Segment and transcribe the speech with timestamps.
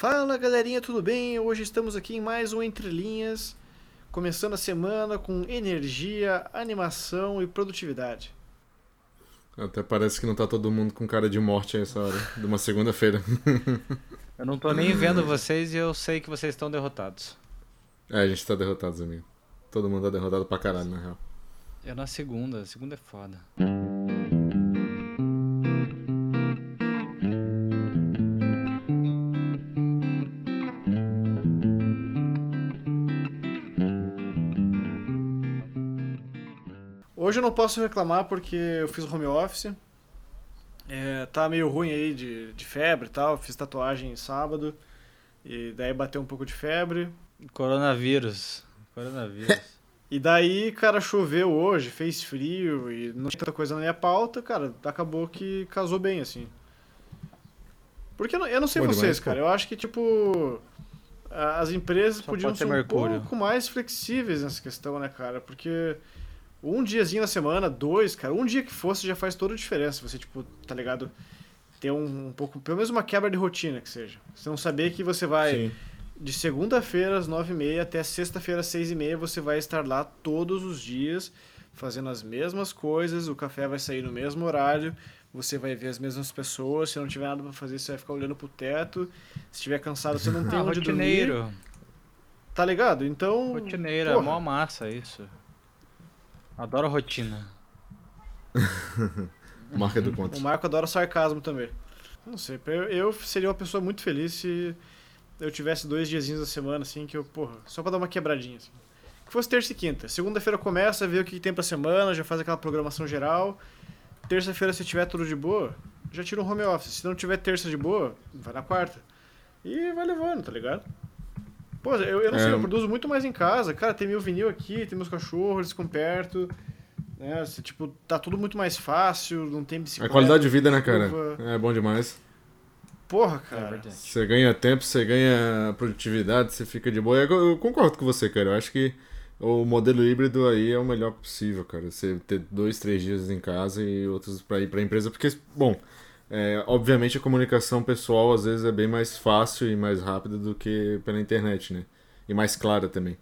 [0.00, 1.38] Fala galerinha, tudo bem?
[1.38, 3.54] Hoje estamos aqui em mais um Entre Linhas,
[4.10, 8.32] começando a semana com energia, animação e produtividade.
[9.58, 12.46] Até parece que não tá todo mundo com cara de morte a essa hora, de
[12.46, 13.22] uma segunda-feira.
[14.38, 17.36] Eu não tô nem vendo vocês e eu sei que vocês estão derrotados.
[18.08, 19.26] É, a gente tá derrotados, amigo.
[19.70, 21.18] Todo mundo tá derrotado pra caralho, na real.
[21.84, 23.38] Eu na segunda, a segunda é foda.
[37.30, 39.72] Hoje eu não posso reclamar porque eu fiz home office.
[40.88, 43.38] É, tá meio ruim aí de, de febre e tal.
[43.38, 44.74] Fiz tatuagem sábado.
[45.44, 47.08] E daí bateu um pouco de febre.
[47.52, 48.64] Coronavírus.
[48.92, 49.60] Coronavírus.
[50.10, 54.42] E daí, cara, choveu hoje, fez frio e não tinha tanta coisa na minha pauta,
[54.42, 56.48] cara, acabou que casou bem, assim.
[58.16, 60.60] Porque eu não, eu não sei vocês, demais, cara, eu acho que, tipo,
[61.30, 65.40] as empresas Só podiam ser ter um pouco mais flexíveis nessa questão, né, cara?
[65.40, 65.96] Porque
[66.62, 70.06] um diazinho na semana, dois, cara, um dia que fosse já faz toda a diferença.
[70.06, 71.10] Você, tipo, tá ligado?
[71.80, 74.18] Ter um, um pouco, pelo menos uma quebra de rotina que seja.
[74.34, 75.72] Você não saber que você vai Sim.
[76.20, 79.86] de segunda-feira às nove e meia até sexta-feira às seis e meia você vai estar
[79.86, 81.32] lá todos os dias
[81.72, 84.94] fazendo as mesmas coisas, o café vai sair no mesmo horário,
[85.32, 88.12] você vai ver as mesmas pessoas, se não tiver nada pra fazer você vai ficar
[88.12, 89.08] olhando pro teto,
[89.50, 91.52] se estiver cansado você não tem Ah, onde dormir, rotineiro.
[92.52, 93.06] tá ligado?
[93.06, 94.24] Então, Rotineiro, é porra.
[94.24, 95.26] mó massa isso.
[96.60, 97.48] Adoro rotina.
[99.72, 100.38] Marca do o conto.
[100.40, 101.70] Marco adora sarcasmo também.
[102.26, 104.76] Não sei, eu, eu seria uma pessoa muito feliz se
[105.40, 108.58] eu tivesse dois diazinhos da semana, assim, que eu, porra, só pra dar uma quebradinha,
[108.58, 108.70] assim.
[109.24, 110.06] Que fosse terça e quinta.
[110.06, 113.58] Segunda-feira começa, vê o que tem pra semana, já faz aquela programação geral.
[114.28, 115.74] Terça-feira, se tiver tudo de boa,
[116.12, 116.92] já tira um home office.
[116.92, 119.00] Se não tiver terça de boa, vai na quarta.
[119.64, 120.84] E vai levando, tá ligado?
[121.82, 122.42] Pô, eu, eu não É.
[122.42, 123.74] sei, eu produzo muito mais em casa.
[123.74, 126.48] Cara, tem meu vinil aqui, tem meus cachorros, eles ficam perto.
[127.18, 127.44] Né?
[127.44, 130.12] Você, tipo, tá tudo muito mais fácil, não tem A bicicleta.
[130.12, 131.08] qualidade de vida, né, cara?
[131.10, 131.38] curva.
[131.38, 132.18] É bom demais.
[133.08, 133.80] Porra, É cara.
[133.88, 137.16] Você ganha tempo, você ganha produtividade, você fica de boa.
[137.18, 138.50] Eu eu concordo com você, cara.
[138.50, 138.94] Eu acho que
[139.38, 141.90] o modelo híbrido aí é o melhor possível, cara.
[141.90, 145.10] Você ter dois, três dias em casa e outros pra ir pra empresa.
[145.10, 145.74] Porque, bom,
[146.30, 150.54] é, obviamente a comunicação pessoal às vezes é bem mais fácil e mais rápida do
[150.54, 151.84] que pela internet, né?
[152.28, 153.18] E mais clara também.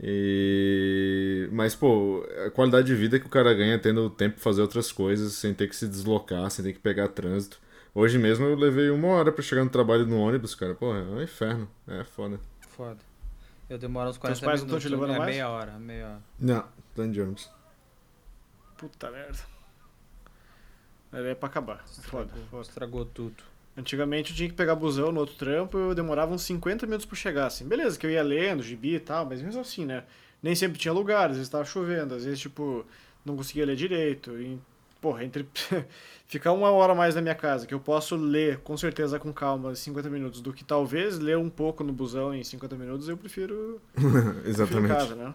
[0.00, 1.48] E...
[1.50, 4.92] Mas, pô, a qualidade de vida que o cara ganha tendo tempo pra fazer outras
[4.92, 7.58] coisas, sem ter que se deslocar, sem ter que pegar trânsito.
[7.92, 10.74] Hoje mesmo eu levei uma hora pra chegar no trabalho no ônibus, cara.
[10.74, 11.68] Pô, é um inferno.
[11.88, 12.38] É foda.
[12.68, 13.00] Foda.
[13.68, 14.84] Eu demoro uns Teus 40 pais não minutos.
[14.84, 15.30] te levando é mais?
[15.30, 16.22] meia hora, meia hora.
[16.38, 17.50] Não, tô de ônibus.
[18.76, 19.57] Puta merda.
[21.12, 21.84] É pra acabar.
[21.98, 22.62] É Foda, Estragou, foda.
[22.62, 23.36] estragou tudo.
[23.76, 27.16] Antigamente eu tinha que pegar busão no outro trampo eu demorava uns 50 minutos pra
[27.16, 27.66] chegar, assim.
[27.66, 30.02] Beleza, que eu ia lendo, gibi e tal, mas mesmo assim, né?
[30.42, 32.84] Nem sempre tinha lugar, às vezes tava chovendo, às vezes, tipo,
[33.24, 34.32] não conseguia ler direito.
[34.38, 34.58] E,
[35.00, 35.46] porra, entre
[36.26, 39.70] ficar uma hora mais na minha casa, que eu posso ler com certeza com calma
[39.72, 43.16] em 50 minutos, do que talvez ler um pouco no busão em 50 minutos, eu
[43.16, 44.88] prefiro prefiro em Exatamente.
[44.94, 45.34] casa, né?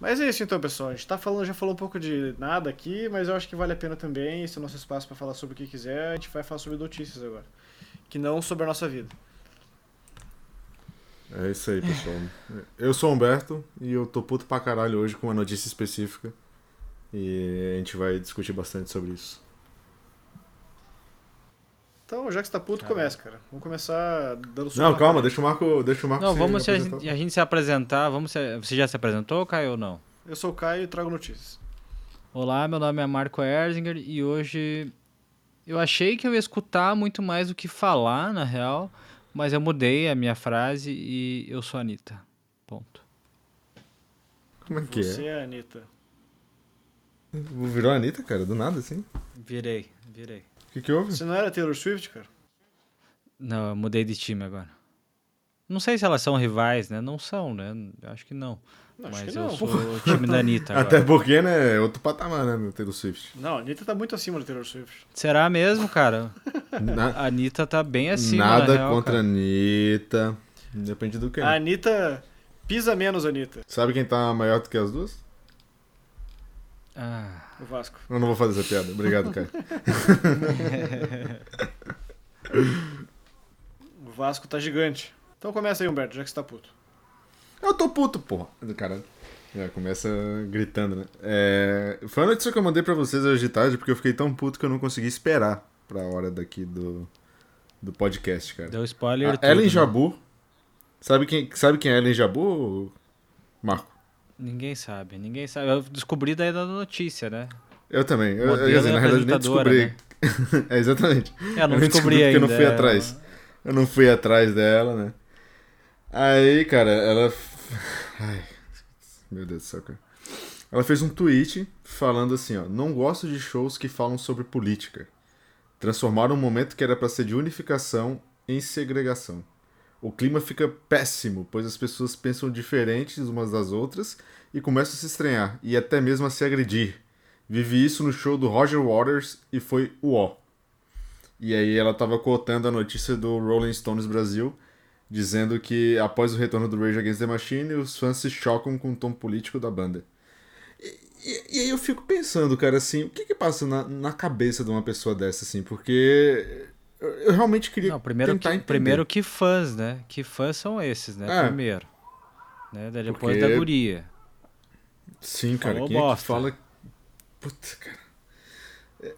[0.00, 0.88] Mas é isso então, pessoal.
[0.88, 3.54] A gente tá falando, já falou um pouco de nada aqui, mas eu acho que
[3.54, 4.42] vale a pena também.
[4.42, 6.12] Esse é o nosso espaço para falar sobre o que quiser.
[6.12, 7.44] A gente vai falar sobre notícias agora.
[8.08, 9.08] Que não sobre a nossa vida.
[11.32, 12.16] É isso aí, pessoal.
[12.78, 16.32] Eu sou o Humberto e eu tô puto pra caralho hoje com uma notícia específica.
[17.12, 19.40] E a gente vai discutir bastante sobre isso.
[22.12, 23.40] Então, já que você tá puto, começa, cara.
[23.52, 25.22] Vamos começar dando Não, calma, cara.
[25.22, 27.38] deixa o Marco, deixa o Marco Não, se vamos se a, gente, a gente se
[27.38, 28.08] apresentar.
[28.08, 30.00] Vamos se- você já se apresentou, Caio, ou não?
[30.26, 31.60] Eu sou o Caio e trago notícias.
[32.34, 34.92] Olá, meu nome é Marco Erzinger e hoje
[35.64, 38.90] eu achei que eu ia escutar muito mais do que falar, na real,
[39.32, 42.20] mas eu mudei a minha frase e eu sou a Anitta.
[42.66, 43.04] Ponto.
[44.66, 45.28] Como é que Você é?
[45.28, 45.84] é a Anitta.
[47.32, 49.04] Virou a Anitta, cara, do nada assim?
[49.36, 50.49] Virei, virei.
[50.70, 51.12] O que que houve?
[51.12, 52.26] Você não era Taylor Swift, cara?
[53.38, 54.68] Não, eu mudei de time agora.
[55.68, 57.00] Não sei se elas são rivais, né?
[57.00, 57.72] Não são, né?
[58.02, 58.58] Eu Acho que não.
[58.98, 59.56] Não, acho mas que eu não.
[59.56, 60.86] sou o time da Anitta agora.
[60.86, 63.30] Até porque, né, é outro patamar, né, no Taylor Swift.
[63.36, 65.06] Não, a Anitta tá muito acima da Taylor Swift.
[65.14, 66.30] Será mesmo, cara?
[66.82, 69.26] Na- A Anitta tá bem acima, na nada real, contra a cara.
[69.28, 70.36] Anitta.
[70.74, 71.40] Depende do que.
[71.40, 72.22] A Anitta
[72.68, 73.60] pisa menos, Anitta.
[73.66, 75.18] Sabe quem tá maior do que as duas?
[76.96, 77.98] Ah, O Vasco.
[78.10, 78.90] Eu não vou fazer essa piada.
[78.92, 79.48] Obrigado, cara.
[84.06, 85.14] O Vasco tá gigante.
[85.38, 86.68] Então começa aí, Humberto, já que você tá puto.
[87.62, 88.46] Eu tô puto, porra.
[88.76, 89.04] Caralho.
[89.54, 90.08] Já começa
[90.48, 91.04] gritando, né?
[91.22, 91.98] É...
[92.08, 94.32] Foi uma notícia que eu mandei pra vocês hoje de tarde, porque eu fiquei tão
[94.34, 97.08] puto que eu não consegui esperar pra hora daqui do,
[97.82, 98.68] do podcast, cara.
[98.70, 99.68] Deu spoiler A tudo, Ellen né?
[99.70, 100.16] Jabur.
[101.00, 102.90] Sabe quem, sabe quem é Ellen Jabur,
[103.62, 103.89] Marco?
[104.40, 105.68] Ninguém sabe, ninguém sabe.
[105.68, 107.48] Eu descobri daí da notícia, né?
[107.90, 108.36] Eu também.
[108.36, 109.94] Eu, quer dizer, e na realidade nem descobri.
[110.70, 111.34] é, exatamente.
[111.56, 112.36] É, eu não nem descobri ainda.
[112.36, 113.16] eu não fui é, atrás.
[113.62, 115.12] Eu não fui atrás dela, né?
[116.10, 117.32] Aí, cara, ela.
[118.18, 118.42] Ai,
[119.30, 119.98] meu Deus do céu, cara.
[120.72, 122.64] Ela fez um tweet falando assim, ó.
[122.64, 125.06] Não gosto de shows que falam sobre política.
[125.78, 129.44] Transformaram um momento que era pra ser de unificação em segregação.
[130.02, 134.16] O clima fica péssimo, pois as pessoas pensam diferentes umas das outras
[134.52, 136.96] e começam a se estranhar e até mesmo a se agredir.
[137.48, 140.36] Vivi isso no show do Roger Waters e foi uó.
[141.38, 144.54] E aí ela tava cotando a notícia do Rolling Stones Brasil,
[145.10, 148.92] dizendo que após o retorno do Rage Against the Machine, os fãs se chocam com
[148.92, 150.04] o tom político da banda.
[150.80, 150.86] E,
[151.24, 154.64] e- e aí eu fico pensando, cara, assim, o que que passa na, na cabeça
[154.64, 156.66] de uma pessoa dessa, assim, porque
[157.00, 158.66] eu, eu realmente queria Não, primeiro tentar que, entender.
[158.66, 160.00] primeiro que fãs, né?
[160.08, 161.26] Que fãs são esses, né?
[161.40, 161.44] É.
[161.46, 161.86] Primeiro.
[162.72, 162.90] Né?
[162.92, 164.04] Daí Depois Porque- da guria.
[165.20, 166.58] Sim, cara, Falou quem é que fala...
[167.40, 167.98] Puta, cara...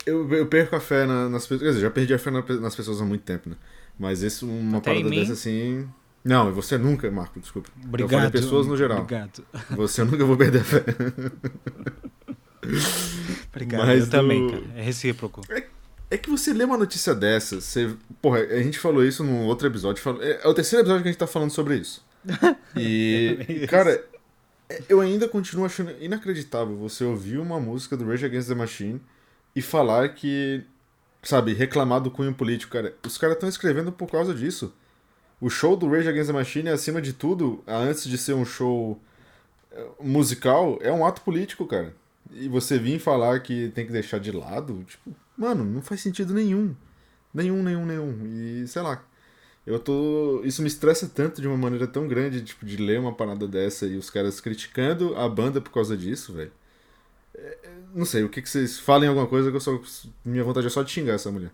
[0.07, 2.43] Eu, eu perco a fé na- nas pessoas, quer dizer, já perdi a fé na-
[2.61, 3.57] nas pessoas há muito tempo, né?
[3.99, 5.89] Mas isso, uma Até parada dessa, assim...
[6.25, 7.69] Não, e você nunca, Marco, desculpa.
[7.85, 8.13] Obrigado.
[8.13, 9.01] Eu falei pessoas no geral.
[9.01, 9.45] Obrigado.
[9.71, 10.85] Você nunca vou perder a fé.
[13.53, 13.87] Obrigado.
[13.87, 14.65] Mas eu também, do- cara.
[14.77, 15.41] É recíproco.
[15.51, 15.67] É
[16.19, 17.95] que você lê uma notícia dessa, você.
[18.21, 20.03] Porra, a gente falou isso num outro episódio.
[20.23, 22.05] É é o terceiro episódio que a gente tá falando sobre isso.
[22.77, 23.67] E.
[23.69, 24.05] cara,
[24.69, 29.01] é- eu ainda continuo achando inacreditável você ouvir uma música do Rage Against the Machine
[29.55, 30.65] e falar que.
[31.23, 32.95] Sabe, reclamar do cunho político, cara.
[33.07, 34.75] Os caras estão escrevendo por causa disso.
[35.41, 39.01] O show do Rage Against the Machine, acima de tudo, antes de ser um show
[39.71, 41.95] eh, musical, é um ato político, cara.
[42.33, 46.35] E você vir falar que tem que deixar de lado, tipo, mano, não faz sentido
[46.35, 46.75] nenhum.
[47.35, 48.27] Nenhum, nenhum, nenhum.
[48.27, 49.03] E sei lá.
[49.67, 50.43] Eu tô.
[50.45, 53.87] Isso me estressa tanto de uma maneira tão grande, tipo, de ler uma parada dessa
[53.87, 56.53] e os caras criticando a banda por causa disso, velho.
[57.35, 59.81] É, é, Não sei, o que, que vocês falem alguma coisa que eu só.
[60.25, 61.51] Minha vontade é só de xingar essa mulher.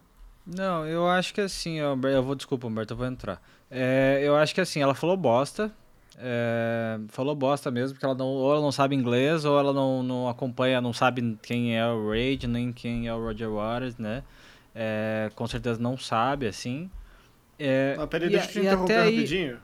[0.47, 3.43] Não, eu acho que assim, Humber- eu vou, desculpa, Humberto, eu vou entrar.
[3.71, 5.71] É, eu acho que assim, ela falou bosta.
[6.20, 10.03] É, falou bosta mesmo, porque ela não, ou ela não sabe inglês, ou ela não,
[10.03, 14.23] não acompanha, não sabe quem é o Rage, nem quem é o Roger Waters, né?
[14.75, 16.91] É, com certeza não sabe, assim.
[17.59, 19.59] É, Ah, peraí, deixa eu te interromper aí- rapidinho.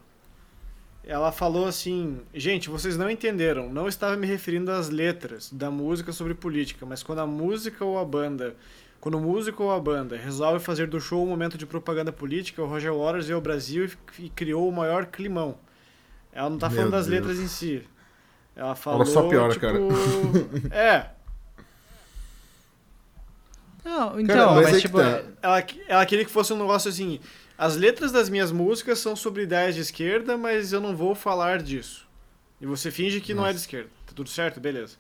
[1.07, 3.69] Ela falou assim: gente, vocês não entenderam.
[3.71, 7.99] Não estava me referindo às letras da música sobre política, mas quando a música ou
[7.99, 8.55] a banda.
[9.01, 12.63] Quando o músico ou a banda resolve fazer do show um momento de propaganda política,
[12.63, 15.57] o Roger Waters veio ao Brasil e criou o maior climão.
[16.35, 17.21] Ela não tá Meu falando das Deus.
[17.21, 17.83] letras em si.
[18.57, 19.07] Ela falou.
[19.07, 19.79] só piora, tipo, cara.
[20.71, 21.11] É,
[23.85, 25.23] Não, então, mas mas, é que tipo, tá.
[25.43, 27.21] ela, ela queria que fosse um negócio assim.
[27.57, 31.63] As letras das minhas músicas são sobre ideias de esquerda, mas eu não vou falar
[31.63, 32.07] disso.
[32.61, 33.91] E você finge que não é de esquerda.
[34.07, 34.59] Tá tudo certo?
[34.59, 34.97] Beleza.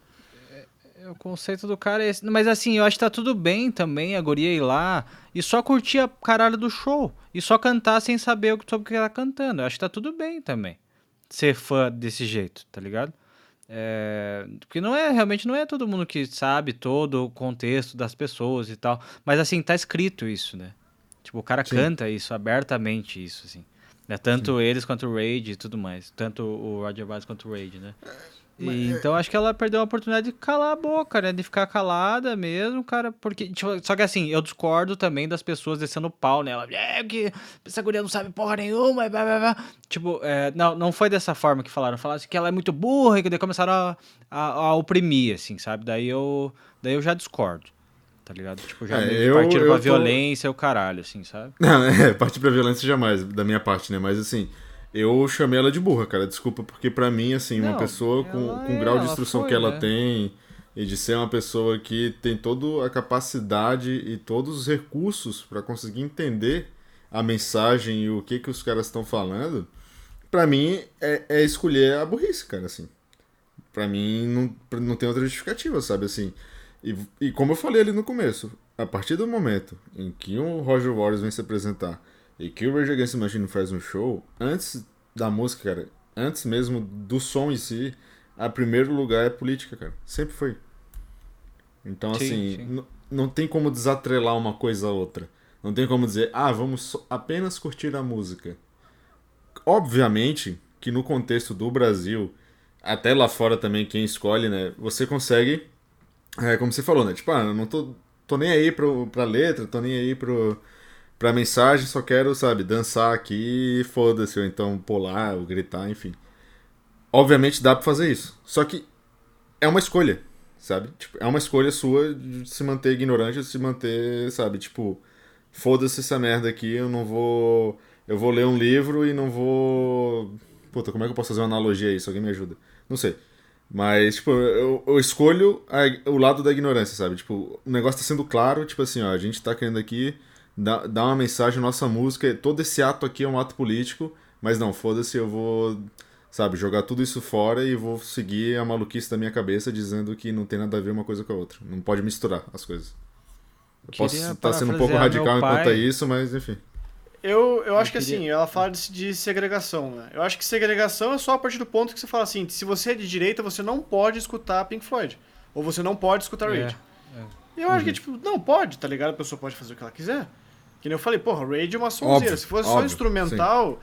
[1.10, 2.24] O conceito do cara é esse.
[2.24, 5.04] Mas assim, eu acho que tá tudo bem também a guria ir lá
[5.34, 7.12] e só curtir a caralho do show.
[7.32, 9.62] E só cantar sem saber o que- sobre o que ela tá cantando.
[9.62, 10.78] Eu acho que tá tudo bem também.
[11.28, 13.12] Ser fã desse jeito, tá ligado?
[13.68, 18.14] É, porque não é, realmente não é todo mundo que sabe todo o contexto das
[18.14, 19.00] pessoas e tal.
[19.24, 20.72] Mas assim, tá escrito isso, né?
[21.22, 21.76] Tipo, o cara Sim.
[21.76, 23.64] canta isso, abertamente isso, assim.
[24.06, 24.18] Né?
[24.18, 26.10] Tanto eles quanto o Rage e tudo mais.
[26.10, 27.94] Tanto o Roger Waters quanto o Rage, né?
[28.56, 31.32] E, então acho que ela perdeu a oportunidade de calar a boca, né?
[31.32, 33.10] De ficar calada mesmo, cara.
[33.10, 33.48] Porque.
[33.48, 36.66] tipo, só que assim, eu discordo também das pessoas descendo o pau nela.
[36.70, 37.32] É, que
[37.64, 39.08] essa guria não sabe porra nenhuma.
[39.08, 39.56] Blá, blá, blá.
[39.88, 41.98] Tipo, é, não, não foi dessa forma que falaram.
[41.98, 43.96] Falaram assim que ela é muito burra e que daí começaram a,
[44.30, 45.84] a, a oprimir, assim, sabe?
[45.84, 47.66] Daí eu, daí eu já discordo.
[48.24, 48.60] Tá ligado?
[48.60, 51.52] Tipo, já É, eu- partiram eu pra tô- violência e o caralho, assim, sabe?
[51.60, 53.98] Não, é, partir pra violência jamais, da minha parte, né?
[53.98, 54.48] Mas assim,
[54.94, 56.26] eu chamei ela de burra, cara.
[56.26, 59.40] Desculpa, porque pra mim, assim, uma Não, pessoa com, com o é, grau de instrução
[59.40, 59.78] foi, que ela né?
[59.80, 60.32] tem
[60.76, 65.62] e de ser uma pessoa que tem toda a capacidade e todos os recursos pra
[65.62, 66.68] conseguir entender
[67.10, 69.66] a mensagem e o que que os caras estão falando,
[70.30, 72.88] pra mim é, é escolher a burrice, cara, assim.
[73.72, 76.32] Pra mim não, não tem outra justificativa, sabe, assim.
[76.82, 80.60] E, e como eu falei ali no começo, a partir do momento em que o
[80.60, 82.02] Roger Waters vem se apresentar
[82.38, 86.44] e que o Rage Against the Machine faz um show, antes da música, cara, antes
[86.44, 87.94] mesmo do som em si,
[88.36, 89.94] a primeiro lugar é política, cara.
[90.04, 90.56] Sempre foi.
[91.84, 92.84] Então, Sim, assim, sim.
[93.10, 95.28] não tem como desatrelar uma coisa a outra.
[95.62, 98.56] Não tem como dizer, ah, vamos apenas curtir a música.
[99.64, 102.34] Obviamente que no contexto do Brasil,
[102.82, 105.66] até lá fora também, quem escolhe, né, você consegue,
[106.38, 107.94] é, como você falou, né, tipo, ah, eu não tô,
[108.26, 110.60] tô nem aí pro, pra letra, tô nem aí pro,
[111.24, 116.12] pra mensagem só quero, sabe, dançar aqui e foda-se, ou então pular, ou gritar, enfim.
[117.12, 118.38] Obviamente dá pra fazer isso.
[118.44, 118.84] Só que
[119.60, 120.20] é uma escolha,
[120.58, 120.90] sabe?
[120.98, 125.00] Tipo, é uma escolha sua de se manter ignorante, de se manter, sabe, tipo,
[125.52, 127.78] foda-se essa merda aqui, eu não vou.
[128.08, 130.34] Eu vou ler um livro e não vou.
[130.72, 132.10] Puta, como é que eu posso fazer uma analogia a isso?
[132.10, 132.56] Alguém me ajuda?
[132.88, 133.16] Não sei.
[133.70, 137.16] Mas, tipo, eu, eu escolho a- o lado da ignorância, sabe?
[137.16, 140.14] Tipo, o negócio tá sendo claro, tipo assim, ó, a gente tá querendo aqui
[140.56, 144.58] dar, dar uma mensagem, nossa música, todo esse ato aqui é um ato político, mas
[144.58, 145.80] não, foda-se, eu vou,
[146.30, 150.32] sabe, jogar tudo isso fora e vou seguir a maluquice da minha cabeça dizendo que
[150.32, 151.58] não tem nada a ver uma coisa com a outra.
[151.62, 152.94] Não pode misturar as coisas.
[153.86, 155.72] Eu posso estar sendo um pouco radical meu enquanto pai.
[155.72, 156.56] a isso, mas enfim.
[157.22, 160.10] Eu, eu acho que queria- assim, ela fala de, de segregação, né?
[160.12, 162.64] Eu acho que segregação é só a partir do ponto que você fala assim, se
[162.66, 165.18] você é de direita, você não pode escutar Pink Floyd.
[165.54, 166.76] Ou você não pode escutar É, Rage.
[167.56, 169.10] E eu acho que, tipo, não pode, tá ligado?
[169.10, 170.26] A pessoa pode fazer o que ela quiser.
[170.84, 172.36] Que nem eu falei, porra, Rage é uma sonzeira.
[172.36, 173.80] Se fosse só óbvio, instrumental,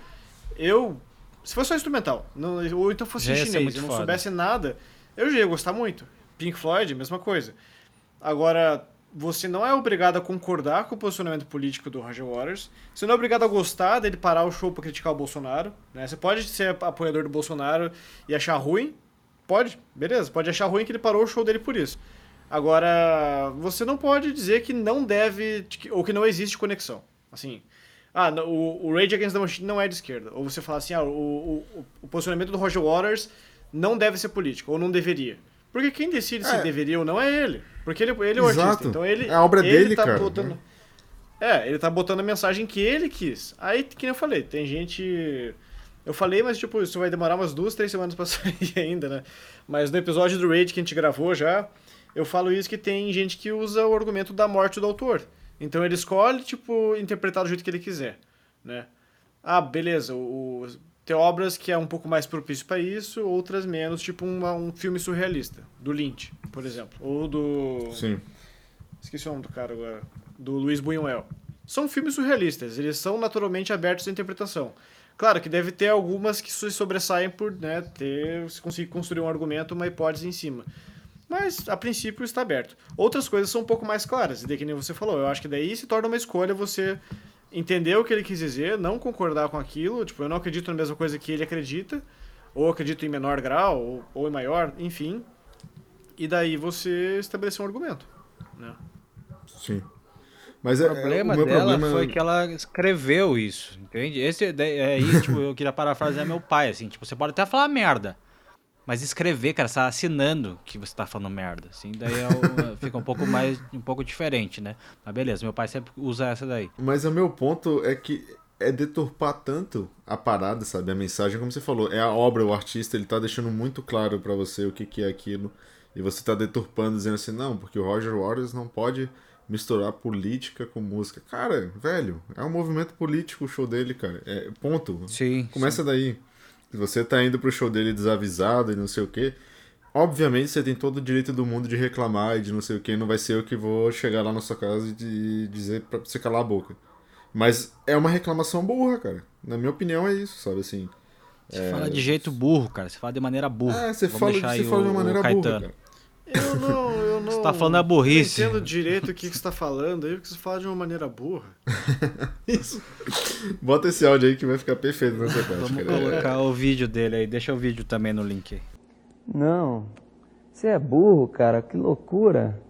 [0.56, 1.02] eu...
[1.44, 3.98] Se fosse só instrumental, não- ou então fosse em chinês e não foda.
[3.98, 4.78] soubesse nada,
[5.18, 6.06] eu já ia gostar muito.
[6.38, 7.56] Pink Floyd, mesma coisa.
[8.22, 12.70] Agora, você não é obrigado a concordar com o posicionamento político do Roger Waters.
[12.94, 15.74] Você não é obrigado a gostar dele parar o show pra criticar o Bolsonaro.
[15.96, 16.06] Né?
[16.06, 17.92] Você pode ser apoiador do Bolsonaro
[18.30, 18.94] e achar ruim.
[19.48, 20.30] Pode, beleza.
[20.30, 21.98] Pode achar ruim que ele parou o show dele por isso.
[22.52, 27.02] Agora, você não pode dizer que não deve, ou que não existe conexão.
[27.32, 27.62] Assim,
[28.14, 30.32] ah, o, o Rage Against the Machine não é de esquerda.
[30.34, 33.30] Ou você fala assim, ah, o, o, o posicionamento do Roger Waters
[33.72, 35.38] não deve ser político, ou não deveria.
[35.72, 36.62] Porque quem decide se É.
[36.62, 37.62] deveria ou não é ele.
[37.86, 38.68] Porque ele, ele é o Exato.
[38.68, 38.88] artista.
[38.90, 40.58] Então ele, É a obra ele dele, tá cara, Botando, né?
[41.40, 43.56] É, ele tá botando a mensagem que ele quis.
[43.58, 45.56] Aí, que nem eu falei, tem gente...
[46.06, 49.24] Eu falei, mas tipo, isso vai demorar umas duas, três semanas pra sair ainda, né?
[49.68, 51.68] Mas no episódio do Rage que a gente gravou já,
[52.16, 55.22] eu falo isso que tem gente que usa o argumento da morte do autor.
[55.60, 58.18] Então ele escolhe, tipo, interpretar do jeito que ele quiser,
[58.64, 58.88] né?
[59.44, 60.68] Ah, beleza, o, o-
[61.06, 64.72] tem obras que é um pouco mais propício para isso, outras menos, tipo uma- um
[64.72, 66.98] filme surrealista, do Lynch, por exemplo.
[67.02, 67.92] Ou do...
[67.94, 68.20] Sim.
[69.02, 70.02] Esqueci o nome do cara agora.
[70.38, 71.26] Do Luiz Buñuel.
[71.66, 74.74] São filmes surrealistas, eles são naturalmente abertos à interpretação.
[75.18, 79.28] Claro que deve ter algumas que se sobressaem por né, ter, se conseguir construir um
[79.28, 80.66] argumento, uma hipótese em cima.
[81.32, 82.76] Mas, a princípio, está aberto.
[82.98, 85.18] Outras coisas são um pouco mais claras, e daí que nem você falou.
[85.18, 87.00] Eu acho que daí se torna uma escolha você
[87.50, 90.04] entender o que ele quis dizer, não concordar com aquilo.
[90.04, 92.04] Tipo, eu não acredito na mesma coisa que ele acredita,
[92.54, 95.24] ou acredito em menor grau, ou, ou em maior, enfim.
[96.18, 98.06] E daí você estabelecer um argumento.
[98.60, 98.76] Né?
[99.48, 99.82] Sim.
[100.62, 104.20] Mas O é, problema o meu dela problema foi que ela escreveu isso, entende?
[104.20, 107.46] Esse daí- é aí, tipo, eu queria parafrasear meu pai, assim, tipo, você pode até
[107.46, 108.18] falar merda,
[108.86, 112.78] mas escrever, cara, você tá assinando que você tá falando merda, assim, daí é o-
[112.82, 114.76] fica um pouco mais, um pouco diferente, né?
[115.06, 116.70] Mas beleza, meu pai sempre usa essa daí.
[116.78, 118.26] Mas o meu ponto é que
[118.60, 120.92] é deturpar tanto a parada, sabe?
[120.92, 124.20] A mensagem, como você falou, é a obra, o artista, ele tá deixando muito claro
[124.20, 125.52] pra você o que, que é aquilo.
[125.96, 129.10] E você tá deturpando, dizendo assim, não, porque o Roger Waters não pode
[129.50, 131.22] misturar política com música.
[131.30, 134.22] Cara, velho, é um movimento político o show dele, cara.
[134.26, 135.02] É, ponto.
[135.08, 135.50] Sim.
[135.52, 136.18] Começa daí.
[136.72, 139.34] Se você tá indo pro show dele desavisado e não sei o quê,
[139.94, 142.80] obviamente você tem todo o direito do mundo de reclamar e de não sei o
[142.80, 142.96] quê.
[142.96, 146.00] Não vai ser eu que vou chegar lá na sua casa e de dizer pra
[146.00, 146.76] você calar a boca.
[147.34, 149.24] Mas é uma reclamação burra, cara.
[149.44, 150.90] Na minha opinião é isso, sabe assim.
[151.50, 153.88] Você fala de jeito burro, cara, você fala de maneira burra.
[153.88, 155.74] É, você Vamos fala, você aí fala de o- o maneira burra, cara.
[156.34, 157.32] Eu não, eu não.
[157.32, 158.42] Você tá falando a burrice.
[158.42, 160.76] Eu entendo direito o que, que você tá falando aí, porque você fala de uma
[160.76, 161.50] maneira burra.
[162.48, 162.82] Isso.
[163.62, 165.98] Bota esse áudio aí que vai ficar perfeito nessa parte, Vamos cara.
[165.98, 168.62] É, colocar o vídeo dele aí, deixa o vídeo também no link aí.
[169.34, 169.86] Não,
[170.52, 172.62] você é burro, cara, que loucura.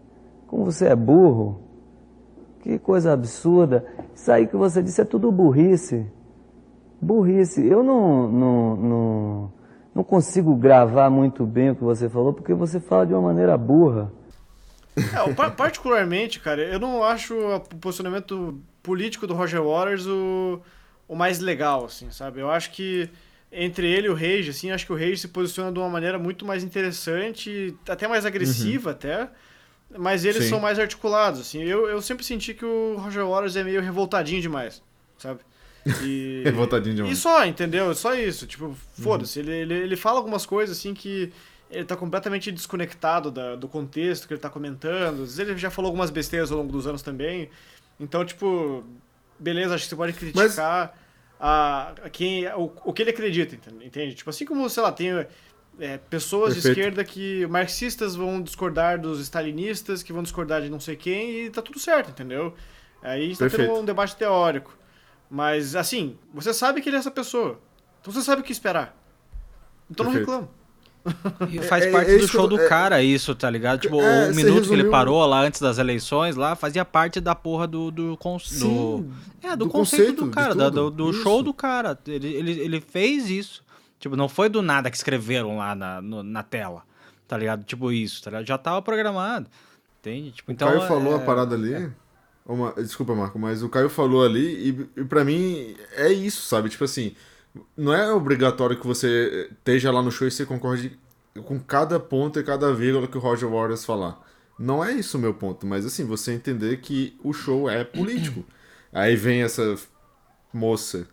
[0.47, 1.61] Como você é burro.
[2.61, 3.85] Que coisa absurda.
[4.13, 6.05] Isso aí que você disse é tudo burrice.
[7.01, 7.65] Burrice.
[7.65, 9.53] Eu não, não, não,
[9.93, 13.57] não consigo gravar muito bem o que você falou, porque você fala de uma maneira
[13.57, 14.11] burra.
[14.95, 20.61] É, particularmente, cara, eu não acho o posicionamento político do Roger Waters o,
[21.07, 22.39] o mais legal, assim, sabe?
[22.39, 23.09] Eu acho que
[23.51, 26.17] entre ele e o Rage, assim, acho que o Rage se posiciona de uma maneira
[26.17, 29.29] muito mais interessante, até mais agressiva até,
[29.97, 30.51] mas eles Sim.
[30.51, 31.61] são mais articulados, assim.
[31.61, 34.81] Eu, eu sempre senti que o Roger Waters é meio revoltadinho demais,
[35.17, 35.41] sabe?
[36.01, 36.41] E...
[36.45, 37.17] Revoltadinho demais.
[37.17, 37.93] E só, entendeu?
[37.93, 38.45] Só isso.
[38.47, 39.39] Tipo, foda-se.
[39.39, 41.31] Ele, ele, ele fala algumas coisas assim que
[41.69, 45.23] ele tá completamente desconectado da- do contexto que ele tá comentando.
[45.23, 47.49] Às vezes ele já falou algumas besteiras ao longo dos anos também.
[47.99, 48.83] Então, tipo,
[49.39, 50.97] beleza, acho que você pode criticar
[51.39, 54.15] a, a quem, o, o que ele acredita, entende?
[54.15, 55.09] Tipo, assim como, sei lá, tem
[55.79, 56.79] é, pessoas de Perfeito.
[56.79, 61.49] esquerda que marxistas vão discordar dos stalinistas, que vão discordar de não sei quem, e
[61.49, 62.53] tá tudo certo, entendeu?
[63.01, 64.77] Aí a gente tá tendo um debate teórico.
[65.33, 67.57] Mas, assim, você sabe que ele é essa pessoa.
[68.01, 68.93] Então você sabe o que esperar.
[69.89, 70.31] Então não Perfeito.
[70.31, 70.61] reclama.
[71.49, 73.79] E faz É- é- parte é do show do é- cara, isso, tá ligado?
[73.79, 77.33] Tipo, É, o minuto que ele parou lá antes das eleições, lá, fazia parte da
[77.33, 77.89] porra do.
[77.89, 79.11] do, do Sim,
[79.41, 81.97] é, do, do conceito, conceito, do cara, da- do, do show do cara.
[82.05, 83.63] Ele, ele, ele fez isso.
[83.99, 86.83] Tipo, não foi do nada que escreveram lá na, no- na tela,
[87.27, 87.63] tá ligado?
[87.63, 88.45] Tipo isso, tá ligado?
[88.45, 89.47] Já tava programado.
[90.01, 90.31] Entende?
[90.31, 90.67] Tipo, O então.
[90.67, 91.91] Caio falou é- a parada ali.
[92.45, 96.69] Uma- desculpa, Marco, mas o Caio falou ali e, e para mim é isso, sabe?
[96.69, 97.15] Tipo assim,
[97.77, 100.97] não é obrigatório que você esteja lá no show e você concorde
[101.45, 104.19] com cada ponto e cada vírgula que o Roger Waters falar.
[104.59, 108.43] Não é isso o meu ponto, mas assim, você entender que o show é político.
[108.91, 109.77] Aí vem essa
[110.53, 111.07] moça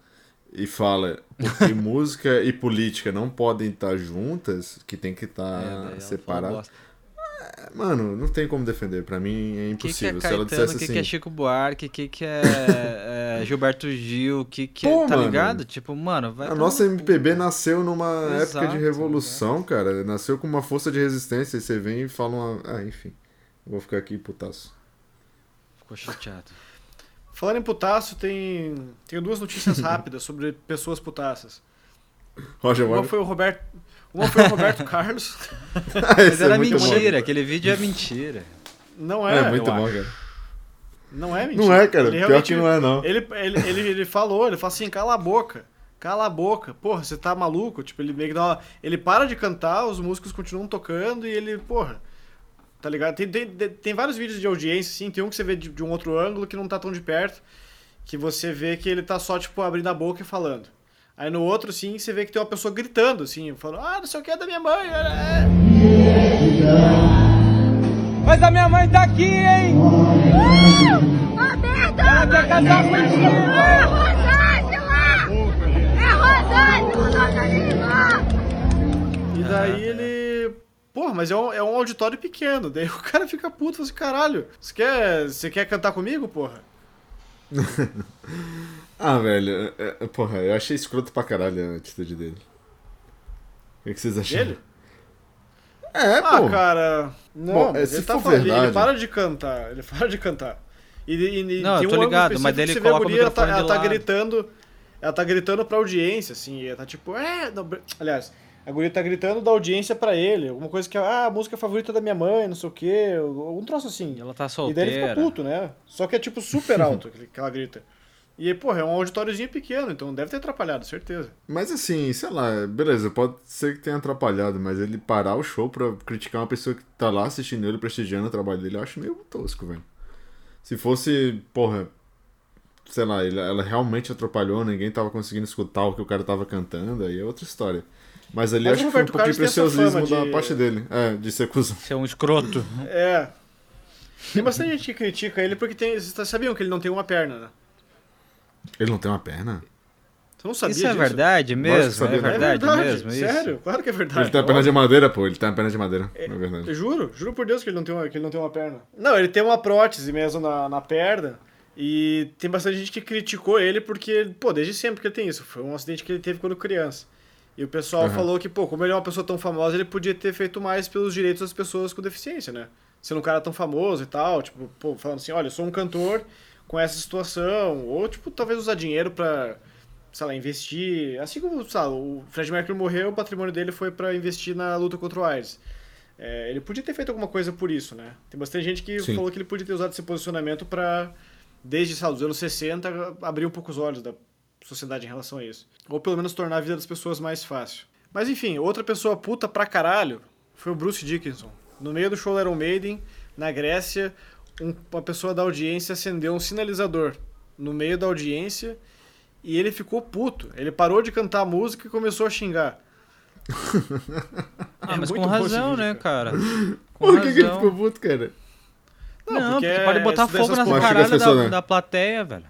[0.53, 5.61] e fala porque música e política não podem estar juntas, que tem que É, estar
[5.85, 6.71] falou separadas.
[7.39, 7.73] Bosta.
[7.75, 9.05] Mano, não tem como defender.
[9.05, 10.21] Pra mim é O que, que é impossível.
[10.21, 10.93] Se ela Caetano, o dissesse que, assim.
[10.93, 12.43] que é Chico Buarque, o que, que é,
[13.41, 14.91] é Gilberto Gil, o que, que é.
[14.91, 15.23] Pô, Tá mano.
[15.29, 15.65] ligado?
[15.65, 16.49] Tipo, mano, vai.
[16.49, 20.03] A nossa MPB nasceu numa época Exato, de revolução, cara.
[20.05, 21.57] Nasceu com uma força de resistência.
[21.57, 22.61] E você vem e fala uma.
[22.65, 23.13] Ah, enfim.
[23.67, 24.75] Eu Vou ficar aqui putaço.
[25.77, 26.51] Ficou chateado.
[27.33, 28.75] Falando em putaço, tem,
[29.07, 31.63] tem duas notícias rápidas sobre pessoas putaças.
[32.61, 33.65] Roger Uma foi o Roberto,
[34.13, 35.37] uma foi o Roberto Carlos.
[36.17, 36.61] Mas Esse é era bom.
[36.61, 38.43] mentira, aquele vídeo é mentira.
[38.97, 39.95] Não É, é, muito bom, acho.
[39.95, 40.07] cara.
[41.13, 41.65] Não é mentira.
[41.67, 42.09] Não é, cara.
[42.09, 43.05] Ele Pior realmente- que não é, não.
[43.05, 45.65] Ele, ele, ele, ele falou, ele falou assim, cala a boca.
[46.01, 46.75] Cala a boca.
[46.75, 47.83] Porra, você tá maluco?
[47.83, 48.59] Tipo, ele meio que dá uma...
[48.83, 52.01] Ele para de cantar, os músicos continuam tocando e ele, porra...
[52.81, 53.17] Tá ligado?
[53.17, 55.11] Tem, tem, tem vários vídeos de audiência, assim.
[55.11, 57.01] Tem um que você vê de, de um outro ângulo que não tá tão de
[57.01, 57.43] perto.
[58.05, 60.69] Que você vê que ele tá só, tipo, abrindo a boca e falando.
[61.19, 64.07] Aí no outro, sim, você vê que tem uma pessoa gritando, assim, falando, ah, não
[64.07, 64.89] sei o que é da minha mãe.
[64.89, 65.01] é,
[65.43, 65.49] é."
[68.25, 69.75] Mas a minha mãe tá aqui, hein?
[69.75, 71.19] Roberto!
[71.99, 73.15] Ela quer casar comigo.
[73.17, 75.03] É Rosângela!
[75.97, 76.13] É
[76.95, 78.23] Rosângela!
[79.37, 80.55] E daí ele.
[80.95, 82.71] Porra, mas é um, é um auditório pequeno.
[82.71, 86.63] Daí o cara fica puto, fala assim, caralho, você quer, você quer cantar comigo, porra?
[88.99, 89.73] Ah, velho.
[89.79, 92.37] é- é- porra, eu achei escroto pra caralho a atitude dele.
[93.81, 94.43] O que, que vocês acharam?
[94.51, 94.59] Ele?
[95.95, 96.49] É, Ah, pô.
[96.51, 97.13] cara.
[97.35, 99.71] Não, Bom, se ele tá for falando, ele, verdade- ele para de cantar.
[99.71, 100.63] Ele para de cantar.
[101.07, 103.07] E, e, e Não, tem eu tô um ligado, mas ele você vê a coloca
[103.07, 104.49] o guria, ela tá, ela tá gritando.
[105.01, 106.61] Ela tá gritando pra audiência, assim.
[106.61, 107.51] E ela tá tipo, é.
[107.51, 108.33] não, aliás,
[108.67, 110.49] a guria tá gritando da audiência pra ele.
[110.49, 113.15] Alguma coisa que é, ah, a música favorita da minha mãe, não sei o quê.
[113.21, 114.15] Um troço assim.
[114.17, 115.15] E ela tá E daí ele fica solteira.
[115.15, 115.71] puto, né?
[115.87, 117.83] Só que é tipo super alto que ela grita.
[118.39, 121.29] E, porra, é um auditóriozinho pequeno, então deve ter atrapalhado, certeza.
[121.49, 125.69] Mas assim, sei lá, beleza, pode ser que tenha atrapalhado, mas ele parar o show
[125.69, 129.01] pra criticar uma pessoa que tá lá assistindo ele, prestigiando o trabalho dele, eu acho
[129.01, 129.83] meio tosco, velho.
[130.63, 131.89] Se fosse, porra,
[132.89, 136.47] sei lá, ele- ela realmente atrapalhou, ninguém tava conseguindo escutar o que o cara tava
[136.47, 137.83] cantando, aí é outra história.
[138.33, 140.85] Mas ali Mas acho que foi um pouquinho preciosismo fama da de- parte dele.
[140.91, 141.75] É, de ser cuzão.
[141.77, 142.65] Você é um escroto.
[142.87, 143.29] É.
[144.33, 145.99] Tem bastante gente que critica ele porque tem.
[145.99, 147.49] Vocês sabiam que ele não tem uma perna, né?
[148.79, 149.63] Ele não tem uma perna?
[150.37, 151.01] Você não sabia Isso é disso?
[151.01, 151.91] verdade mesmo?
[151.93, 152.29] sabia, É né?
[152.29, 153.09] É verdade, verdade, mesmo?
[153.11, 153.19] Isso?
[153.19, 154.21] sério, claro que é verdade.
[154.21, 156.69] ele tem a perna de madeira, pô, ele tem a perna de madeira, na verdade.
[156.69, 158.51] Eu juro, juro por Deus que ele não tem uma, que ele não tem uma
[158.51, 158.81] perna.
[158.97, 161.41] Não, ele tem uma prótese mesmo na, na perna.
[161.77, 165.45] E tem bastante gente que criticou ele porque, pô, desde sempre que ele tem isso.
[165.45, 167.07] Foi um acidente que ele teve quando criança.
[167.57, 168.11] E o pessoal Uhum.
[168.11, 170.87] falou que, pô, como ele é uma pessoa tão famosa, ele podia ter feito mais
[170.89, 172.69] pelos direitos das pessoas com deficiência, né?
[173.03, 175.71] Sendo um cara tão famoso e tal, tipo, pô, falando assim, olha, eu sou um
[175.71, 176.23] cantor
[176.69, 177.87] com essa situação.
[177.87, 179.57] Ou, tipo, talvez usar dinheiro pra,
[180.13, 181.21] sei lá, investir.
[181.21, 184.77] Assim como, sei lá, o Fred Mercury morreu, o patrimônio dele foi pra investir na
[184.77, 185.59] luta contra o AIDS.
[186.19, 188.13] É, ele podia ter feito alguma coisa por isso, né?
[188.29, 189.15] Tem bastante gente que Sim.
[189.15, 191.13] falou que ele podia ter usado esse posicionamento pra,
[191.65, 194.13] desde, sei lá, os anos 60, abrir um pouco os olhos da
[194.65, 195.69] sociedade em relação a isso.
[195.89, 197.87] Ou pelo menos tornar a vida das pessoas mais fácil.
[198.13, 200.21] Mas enfim, outra pessoa puta pra caralho
[200.55, 201.53] foi o Bruce Dickinson.
[201.81, 203.01] No meio do show Iron Maiden,
[203.37, 204.13] na Grécia,
[204.61, 207.15] uma pessoa da audiência acendeu um sinalizador
[207.57, 208.77] no meio da audiência
[209.43, 210.51] e ele ficou puto.
[210.57, 212.81] Ele parou de cantar a música e começou a xingar.
[214.81, 216.33] Ah, É mas com razão, né, cara?
[216.95, 217.61] Com Por que, que ele razão.
[217.61, 218.33] ficou puto, cara?
[219.29, 221.49] Não, porque porque pode é botar fogo nas pessoas, da, né?
[221.49, 222.45] da plateia, velho.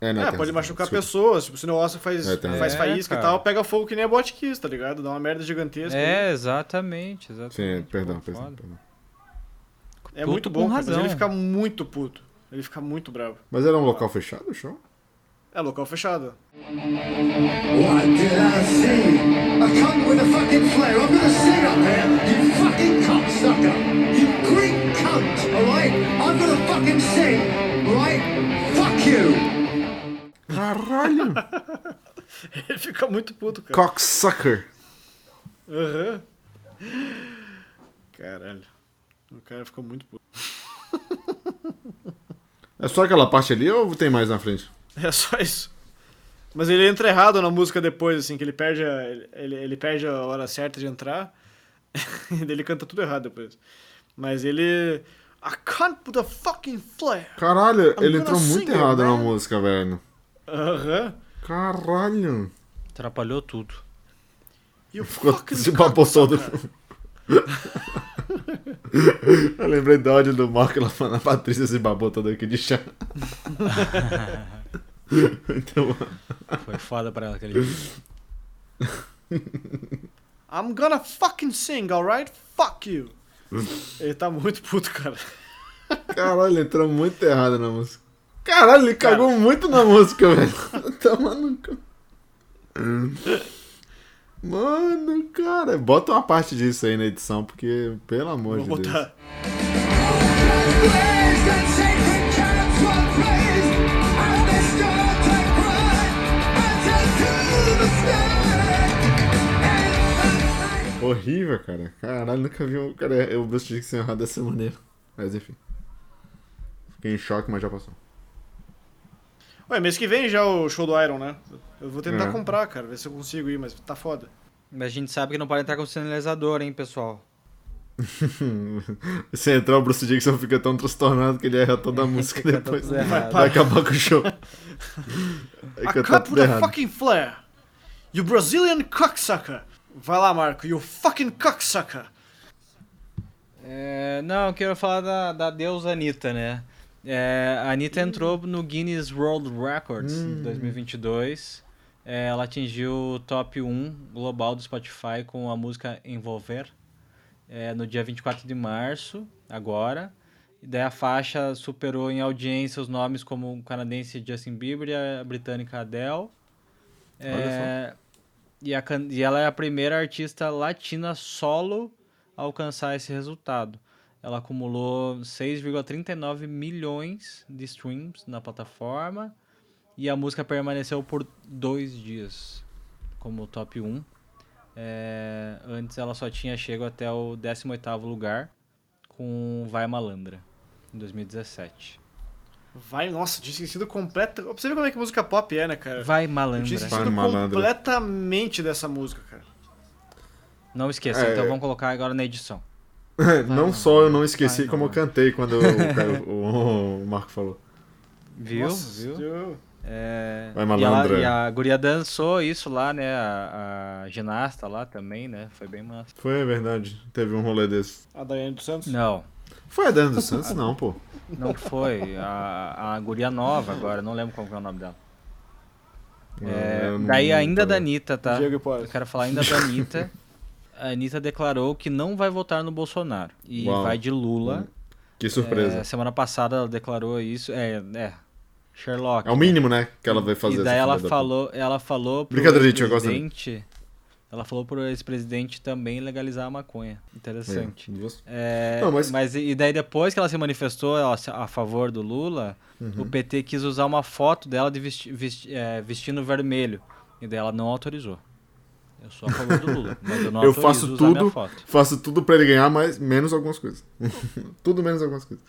[0.00, 1.02] É, não, É, pode razão, machucar desculpa.
[1.04, 2.78] pessoas, tipo, se o negócio faz, É, faz razão.
[2.78, 3.30] faísca É, e cara.
[3.32, 5.02] tal, pega fogo que nem a botkiss, tá ligado?
[5.02, 5.96] Dá uma merda gigantesca.
[5.98, 7.86] É, exatamente, Sim, exatamente.
[7.90, 8.78] perdão, Pô, perdão, perdão.
[10.18, 10.98] É Puto muito com bom, mas razão.
[11.00, 12.24] ele fica muito puto.
[12.50, 13.38] Ele fica muito bravo.
[13.52, 14.80] Mas era um local fechado o show?
[15.54, 16.34] É local fechado.
[30.48, 31.34] Caralho!
[32.68, 33.74] Ele fica muito puto, cara.
[33.74, 34.66] Cocksucker!
[35.68, 36.22] Aham.
[38.16, 38.77] Caralho.
[39.30, 40.22] O cara ficou muito puto.
[42.80, 44.70] É só aquela parte ali ou tem mais na frente?
[45.02, 45.68] É só isso.
[46.54, 50.06] Mas ele entra errado na música depois, assim, que ele perde a, ele, ele perde
[50.06, 51.34] a hora certa de entrar.
[52.30, 53.58] e ele canta tudo errado depois.
[54.16, 55.02] Mas ele.
[55.44, 57.26] I can't put a fucking flare.
[57.36, 59.18] Caralho, I'm ele entrou muito errado na man.
[59.18, 60.00] música, velho.
[60.46, 61.14] Aham.
[61.42, 62.50] Caralho!
[62.90, 63.74] Atrapalhou tudo.
[64.92, 66.40] You Ficou fucking se babou todo.
[69.58, 72.58] Eu lembrei do áudio do Marco lá falando a Patrícia se babou toda aqui de
[72.58, 72.80] chá.
[75.48, 75.96] então,
[76.64, 77.74] Foi foda pra ela aquele dia.
[80.50, 82.32] I'm gonna fucking sing, alright?
[82.56, 83.10] Fuck you.
[84.00, 85.16] Ele tá muito puto, cara.
[86.14, 88.02] caralho, ele entrou muito errado na música.
[88.44, 90.52] Caralho, ele cagou muito na música, velho.
[91.00, 91.76] Toma no cu.
[94.42, 98.94] Mano, cara, bota uma parte disso aí na edição, porque, pelo amor Vou de Deus.
[98.94, 99.14] botar.
[101.34, 101.68] Sky.
[111.02, 111.92] Horrível, cara.
[112.00, 112.92] Caralho, nunca vi um.
[112.92, 114.74] Cara, eu Bruce Dixon errado dessa maneira.
[115.16, 115.54] Mas enfim.
[116.96, 117.94] Fiquei em choque, mas já passou.
[119.70, 121.36] Ué, mês que vem já o show do Iron, né?
[121.80, 122.30] Eu vou tentar É.
[122.32, 124.28] comprar, cara, ver se eu consigo ir, mas tá foda.
[124.70, 127.24] Mas a gente sabe que não pode entrar com sinalizador, hein, pessoal.
[129.34, 132.88] Se entrar o Bruce Dixon fica tão transtornado que ele erra toda a música depois.
[132.88, 134.22] Vai acabar com o show.
[134.22, 137.32] Can't tudo put a fucking flare.
[138.14, 139.62] You Brazilian cocksucker.
[139.94, 140.66] Vai lá, Marco.
[140.66, 142.04] You fucking cocksucker.
[143.64, 146.62] É, não, eu quero falar da, da deusa Anitta, né?
[147.10, 151.64] É, a Anitta entrou no Guinness World Records em 2022.
[152.04, 156.66] É, ela atingiu o top 1 global do Spotify com a música Envolver
[157.48, 160.12] é, no dia 24 de março, agora.
[160.62, 164.94] E daí a faixa superou em audiência os nomes como o canadense Justin Bieber e
[164.94, 166.28] a britânica Adele.
[167.18, 167.94] É,
[168.60, 171.90] e, a e ela é a primeira artista latina solo
[172.36, 173.80] a alcançar esse resultado.
[174.22, 179.34] Ela acumulou 6,39 milhões de streams na plataforma
[179.96, 182.64] e a música permaneceu por dois dias
[183.18, 184.04] como top 1.
[184.76, 188.50] É, antes ela só tinha chego até o 18º lugar
[189.08, 190.40] com Vai Malandra,
[190.94, 191.98] em 2017.
[192.74, 194.42] Vai, nossa, tinha esquecido completa.
[194.42, 196.04] Pra você ver como é que música pop é, né, cara?
[196.04, 196.74] Vai Eu tinha Malandra.
[196.76, 199.42] esquecido completamente dessa música, cara.
[200.74, 201.46] Não esqueça, É, então é.
[201.46, 202.62] vamos colocar agora na edição.
[203.48, 205.54] não só eu não esqueci, Vai, como eu cantei quando
[206.26, 207.60] o, o- o Marco falou.
[208.36, 208.68] Viu?
[208.68, 209.56] Nossa, Viu?
[209.84, 211.14] É, Vai, e, malandra.
[211.14, 213.14] ela, e a guria dançou isso lá, né?
[213.14, 215.48] A, a ginasta lá também, né?
[215.52, 216.10] Foi bem massa.
[216.16, 217.00] Foi, é verdade.
[217.12, 218.06] Teve um rolê desse.
[218.14, 218.92] A Daiane dos Santos.
[218.92, 219.24] Não,
[219.68, 220.52] Foi a Dani dos Santos?
[220.52, 220.94] Não, pô.
[221.38, 222.16] não foi.
[222.18, 224.94] A, a guria nova agora, não lembro qual é o nome dela.
[226.40, 228.36] É, daí ainda da Anitta, tá?
[228.38, 228.60] Diego.
[228.64, 230.10] Eu quero falar ainda da Anitta.
[230.80, 233.32] A Anitta declarou que não vai votar no Bolsonaro.
[233.46, 233.82] E Uau.
[233.82, 234.66] vai de Lula.
[235.18, 235.78] Que surpresa.
[235.78, 237.52] É, semana passada ela declarou isso.
[237.52, 238.12] É, é.
[238.72, 239.28] Sherlock.
[239.28, 239.88] É o mínimo, né?
[240.02, 240.60] Que ela vai fazer.
[240.60, 243.64] E daí ela falou, ela falou pro ex-presidente.
[244.30, 247.00] Ela falou pro ex-presidente também legalizar a maconha.
[247.16, 247.90] Interessante.
[248.26, 249.34] É, É, Não, mas- mas...
[249.34, 252.92] e daí depois que ela se manifestou a, a favor do Lula, Uhum.
[252.98, 256.80] o PT quis usar uma foto dela de vesti, vesti- é, vestindo vermelho.
[257.20, 258.18] E daí ela não autorizou.
[259.02, 261.62] Eu sou a favor do Lula, mas eu não Eu faço usar minha tudo, foto.
[261.66, 263.84] faço tudo pra ele ganhar, mas menos algumas coisas.
[264.62, 265.44] tudo menos algumas coisas.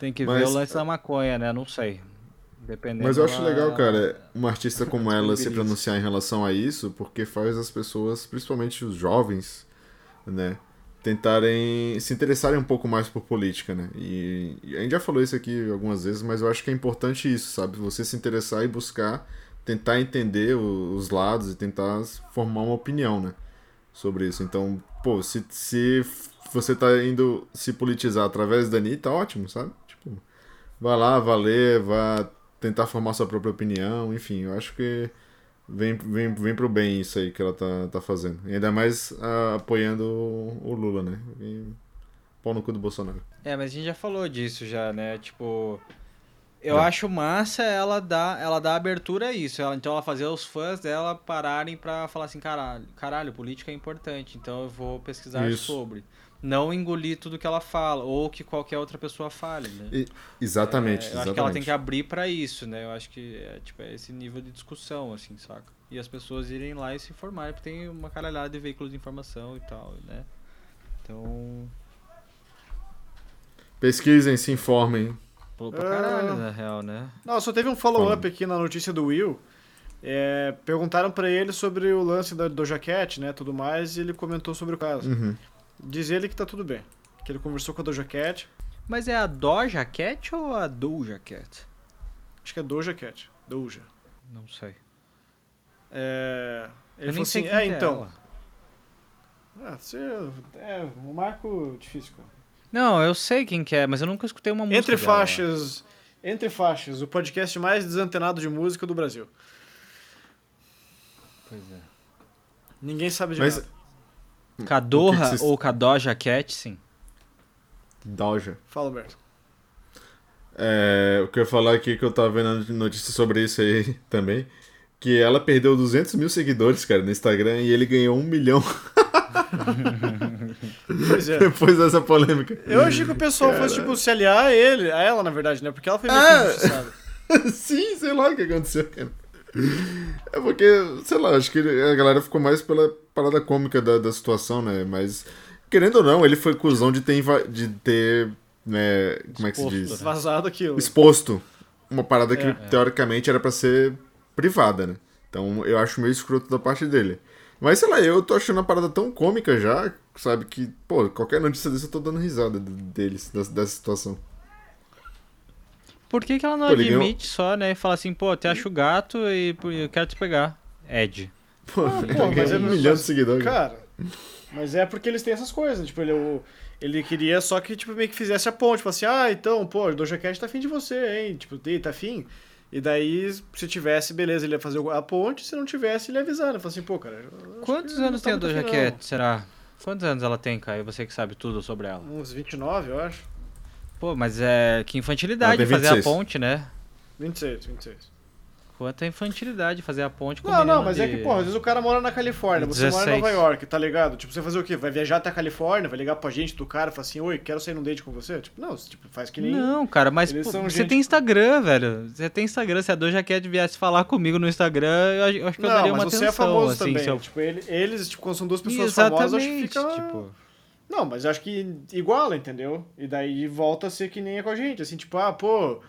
[0.00, 1.52] Tem que Mas- ver o lance da maconha, né?
[1.52, 2.00] Não sei.
[2.66, 3.04] Dependendo.
[3.04, 6.52] Mas eu acho ela- legal, cara, uma artista como ela se pronunciar em relação a
[6.52, 9.64] isso, porque faz as pessoas, principalmente os jovens,
[10.26, 10.56] né,
[11.02, 13.88] tentarem se interessarem um pouco mais por política, né?
[13.94, 16.72] E, e a gente já falou isso aqui algumas vezes, mas eu acho que é
[16.72, 17.76] importante isso, sabe?
[17.78, 19.24] Você se interessar e buscar,
[19.66, 23.34] tentar entender os lados e tentar formar uma opinião, né?
[23.92, 24.42] Sobre isso.
[24.42, 26.02] Então, pô, se, se
[26.52, 29.72] você tá indo se politizar através da Anitta, ótimo, sabe?
[29.88, 30.16] Tipo,
[30.80, 35.10] vai lá, valer, vá tentar formar sua própria opinião, enfim, eu acho que
[35.68, 38.38] vem, vem, vem pro bem isso aí que ela tá, tá fazendo.
[38.46, 41.20] E ainda mais ah, apoiando o, o Lula, né?
[41.40, 41.64] E
[42.42, 43.20] pau no cu do Bolsonaro.
[43.44, 45.18] É, mas a gente já falou disso já, né?
[45.18, 45.80] Tipo,
[46.66, 46.80] Eu É.
[46.86, 49.62] acho massa ela dar, ela dar abertura a isso.
[49.62, 53.74] Ela, então ela fazer os fãs dela pararem pra falar assim, caralho, caralho, política é
[53.74, 55.62] importante, então eu vou pesquisar Isso.
[55.64, 56.02] sobre.
[56.42, 59.88] Não engolir tudo que ela fala, ou que qualquer outra pessoa fale, né?
[59.92, 60.08] E-
[60.40, 61.34] exatamente, É, eu acho exatamente.
[61.34, 62.84] que ela tem que abrir pra isso, né?
[62.84, 65.72] Eu acho que é, tipo, é esse nível de discussão, assim, saca?
[65.88, 68.96] E as pessoas irem lá e se informarem, porque tem uma caralhada de veículos de
[68.96, 70.24] informação e tal, né?
[71.02, 71.68] Então,
[73.78, 75.16] Pesquisem, se informem.
[75.56, 77.08] Pulou pra caralho, na real, né?
[77.24, 79.40] Não, só teve um follow-up aqui na notícia do Will.
[80.02, 84.12] É, perguntaram pra ele sobre o lance da Doja Cat, né, tudo mais, e ele
[84.12, 85.10] comentou sobre o caso.
[85.10, 85.36] Uhum.
[85.82, 86.82] Diz ele que tá tudo bem.
[87.24, 88.48] Que ele conversou com a Doja Cat.
[88.86, 91.66] Mas é a Doja Cat ou a Doja Cat?
[92.44, 93.30] Acho que é Doja Cat.
[93.48, 93.80] Doja.
[94.32, 94.74] Não sei.
[95.90, 98.08] É, ele eu falou nem sei assim, é, que é então.
[99.62, 99.98] Ah, você,
[100.54, 102.28] é, um marco difícil, cara.
[102.76, 105.06] Não, eu sei quem que é, mas eu nunca escutei uma música Entre dela.
[105.06, 105.82] faixas,
[106.22, 109.26] entre faixas, o podcast mais desantenado de música do Brasil.
[111.48, 111.80] Pois é.
[112.82, 113.68] Ninguém sabe de Mas- nada.
[114.66, 116.78] Cadorra que que vocês- ou Cadoja Cat, sim.
[118.04, 118.58] Doja.
[118.66, 119.16] Fala, Alberto.
[120.58, 123.94] É, o que eu ia falar aqui, que eu tava vendo notícia sobre isso aí
[124.10, 124.46] também,
[125.00, 128.62] que ela perdeu 200 mil seguidores, cara, no Instagram, e ele ganhou um milhão
[131.08, 131.38] Pois é.
[131.38, 132.58] depois dessa polêmica.
[132.66, 135.62] Eu achei que o pessoal fosse, tipo, se aliar a ele, a ela, na verdade,
[135.62, 135.70] né?
[135.70, 136.84] Porque ela foi meio que Ah!
[137.50, 139.10] Sim, sei lá o que aconteceu, cara.
[140.32, 140.64] É porque,
[141.04, 144.84] sei lá, acho que a galera ficou mais pela parada cômica da, da situação, né?
[144.84, 145.24] Mas,
[145.68, 148.30] querendo ou não, ele foi cuzão de ter, de ter
[148.64, 149.90] né, como é que se diz?
[149.90, 149.96] né?
[150.02, 150.78] Vazado aquilo.
[150.78, 151.42] Exposto.
[151.90, 152.52] Uma parada que, É.
[152.52, 153.92] teoricamente, era pra ser
[154.36, 154.94] privada, né?
[155.30, 157.18] Então, eu acho meio escroto da parte dele.
[157.60, 161.40] Mas, sei lá, eu tô achando a parada tão cômica já, sabe, que, pô, qualquer
[161.40, 164.18] notícia desse eu tô dando risada deles, dessa, dessa situação.
[166.08, 167.72] Por que, que ela não Pô, admite só, né?
[167.72, 170.58] E fala assim, pô, te acho gato e eu quero te pegar.
[170.88, 171.30] Ed.
[171.74, 173.44] Pô, pô, mas é- um milhão de seguidores.
[173.44, 173.76] Cara,
[174.52, 175.86] mas é porque eles têm essas coisas.
[175.86, 176.42] Tipo, ele, o-
[176.80, 178.78] ele queria só que, tipo, meio que fizesse a ponte.
[178.78, 181.36] Tipo assim, ah, então, pô, o Doja Cat tá afim de você, hein?
[181.36, 182.26] Tipo, "Ih, tá afim?
[182.76, 185.46] E daí, se tivesse, beleza, ele ia fazer a ponte.
[185.46, 186.58] Se não tivesse, ele ia avisar, né?
[186.58, 187.24] Falar assim, pô, cara...
[187.62, 188.62] Quantos anos tá tem a Doja.
[188.62, 189.46] Cat, será?
[189.82, 190.84] Quantos anos ela tem, Caio?
[190.84, 192.00] Você que sabe tudo sobre ela.
[192.00, 193.24] Uns 29, eu acho.
[193.98, 196.04] Pô, mas é que infantilidade fazer a 26.
[196.04, 196.66] ponte, né?
[197.18, 198.12] 26, 26.
[198.78, 201.56] Quanta infantilidade fazer a ponte com Não, não, mas é de- que, porra, às vezes
[201.56, 203.22] o cara mora na Califórnia, você mora em 16.
[203.22, 204.16] Nova York, tá ligado?
[204.18, 204.76] Tipo, você fazer o quê?
[204.76, 207.38] Vai viajar até a Califórnia, vai ligar pro agente do cara e falar assim, oi,
[207.38, 208.38] quero sair num date com você?
[208.38, 209.52] Tipo, não, você, tipo, faz que nem...
[209.52, 212.10] Não, cara, mas pô, você gente- tem Instagram, velho.
[212.14, 212.82] Você tem Instagram.
[212.82, 215.74] Se a Doja Cat viesse falar comigo no Instagram, eu, eu acho que eu Não,
[215.76, 217.08] daria mas uma você atenção, é famoso assim, também.
[217.08, 220.02] eu- Tipo, ele- eles, tipo, quando são duas pessoas famosas, acho que Exatamente, fica...
[220.08, 220.30] tipo...
[220.90, 222.84] Não, mas eu acho que iguala, entendeu?
[222.98, 225.80] E daí volta a ser que nem é com a gente, assim, tipo, ah, pô...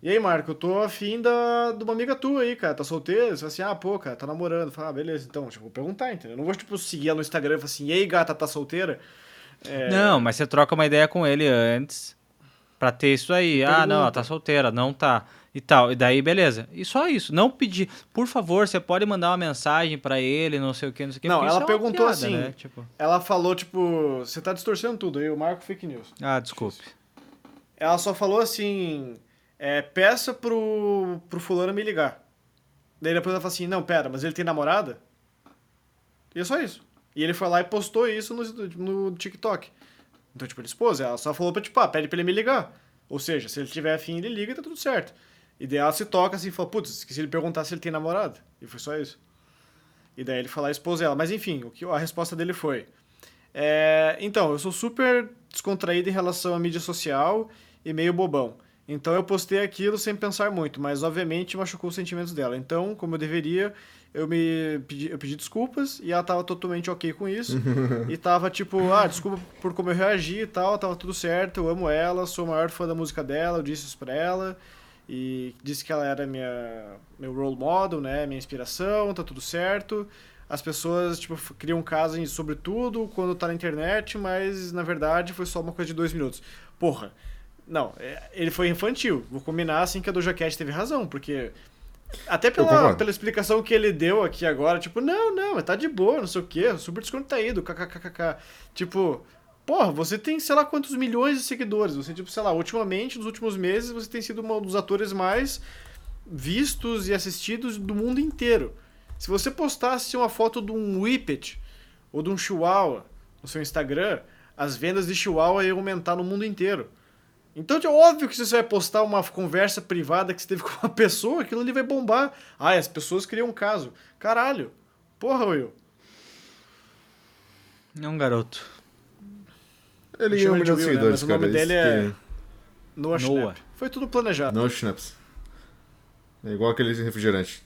[0.00, 3.30] E aí, Marco, eu tô afim da, de uma amiga tua aí, cara, tá solteira?
[3.30, 4.70] Você fala assim, ah, pô, cara, tá namorando.
[4.70, 6.32] Fala, ah, beleza, então, tipo, vou perguntar, entendeu?
[6.32, 8.46] Eu não vou, tipo, seguir ela no Instagram e falar assim, e aí, gata, tá
[8.46, 9.00] solteira?
[9.66, 12.16] É, Não, mas você troca uma ideia com ele antes
[12.78, 13.64] pra ter isso aí.
[13.64, 14.12] Ah, não, ela Pergunta.
[14.12, 15.24] tá solteira, não tá.
[15.52, 15.90] E tal.
[15.90, 16.68] E daí, beleza.
[16.72, 17.34] E só isso.
[17.34, 21.04] Não pedir, por favor, você pode mandar uma mensagem pra ele, não sei o que,
[21.04, 21.26] não sei o que.
[21.28, 22.54] Não, ela é perguntou piada, assim, Né?
[22.56, 26.14] Tipo, Ela falou, tipo, você tá distorcendo tudo aí, o Marco Fake News.
[26.22, 26.78] ah, desculpe.
[27.76, 29.16] Ela só falou assim,
[29.58, 32.24] é, peça pro, pro fulano me ligar.
[33.00, 34.98] Daí depois ela falou assim, não, pera, mas ele tem namorada?
[36.34, 36.86] E é só isso.
[37.14, 38.44] E ele foi lá e postou isso no,
[39.10, 39.70] no TikTok.
[40.34, 42.72] Então, tipo, ele expôs, ela só falou pra, tipo, ah, pede pra ele me ligar.
[43.08, 45.12] Ou seja, se ele tiver afim, ele liga e tá tudo certo.
[45.58, 47.90] E daí ela se toca assim e fala, putz, esqueci de perguntar se ele tem
[47.90, 48.38] namorada.
[48.60, 49.18] E foi só isso.
[50.16, 51.16] E daí ele foi lá e expôs ela.
[51.16, 52.86] Mas enfim, o que, a resposta dele foi...
[53.54, 57.50] É, então, eu sou super descontraído em relação à mídia social
[57.84, 58.56] e meio bobão.
[58.88, 62.56] Então eu postei aquilo sem pensar muito, mas obviamente machucou os sentimentos dela.
[62.56, 63.74] Então, como eu deveria,
[64.14, 67.60] eu me pedi, eu pedi desculpas e ela tava totalmente ok com isso.
[68.08, 71.68] e tava tipo, ah, desculpa por como eu reagi e tal, tava tudo certo, eu
[71.68, 74.56] amo ela, sou o maior fã da música dela, eu disse isso pra ela.
[75.06, 80.06] E disse que ela era minha, meu role model, né, minha inspiração, tá tudo certo.
[80.48, 85.44] As pessoas, tipo, criam caso sobre tudo quando tá na internet, mas na verdade foi
[85.44, 86.42] só uma coisa de dois minutos.
[86.78, 87.12] Porra,
[87.68, 89.24] não, é- ele foi infantil.
[89.30, 91.50] Vou combinar assim que a Doja Cat teve razão, porque.
[92.26, 96.20] Até pela, pela explicação que ele deu aqui agora, tipo, não, não, tá de boa,
[96.20, 98.36] não sei o quê, super descontraído, kkkk.
[98.74, 99.22] Tipo,
[99.66, 101.94] porra, você tem sei lá quantos milhões de seguidores.
[101.96, 105.60] Você, tipo, sei lá, ultimamente, nos últimos meses, você tem sido um dos atores mais
[106.26, 108.74] vistos e assistidos do mundo inteiro.
[109.18, 111.60] Se você postasse uma foto de um Whippet
[112.10, 113.04] ou de um Chihuahua
[113.42, 114.20] no seu Instagram,
[114.56, 116.88] as vendas de Chihuahua iam aumentar no mundo inteiro.
[117.60, 120.70] Então é óbvio que se você vai postar uma conversa privada que você teve com
[120.86, 122.32] uma pessoa, aquilo ali vai bombar.
[122.58, 123.92] Ah, as pessoas criam um caso.
[124.18, 124.70] Caralho.
[125.18, 125.74] Porra, Will.
[128.00, 128.64] É um garoto.
[130.18, 130.88] Ele Chama ganhou um de milhão de né?
[130.88, 131.38] seguidores, Mas o cara.
[131.40, 132.14] nome isso dele é- que-
[133.00, 133.40] Noah Noah.
[133.54, 133.62] Schnapp.
[133.76, 134.60] Foi tudo planejado.
[134.60, 135.14] No Schnaps.
[136.44, 137.64] É igual aquele refrigerante.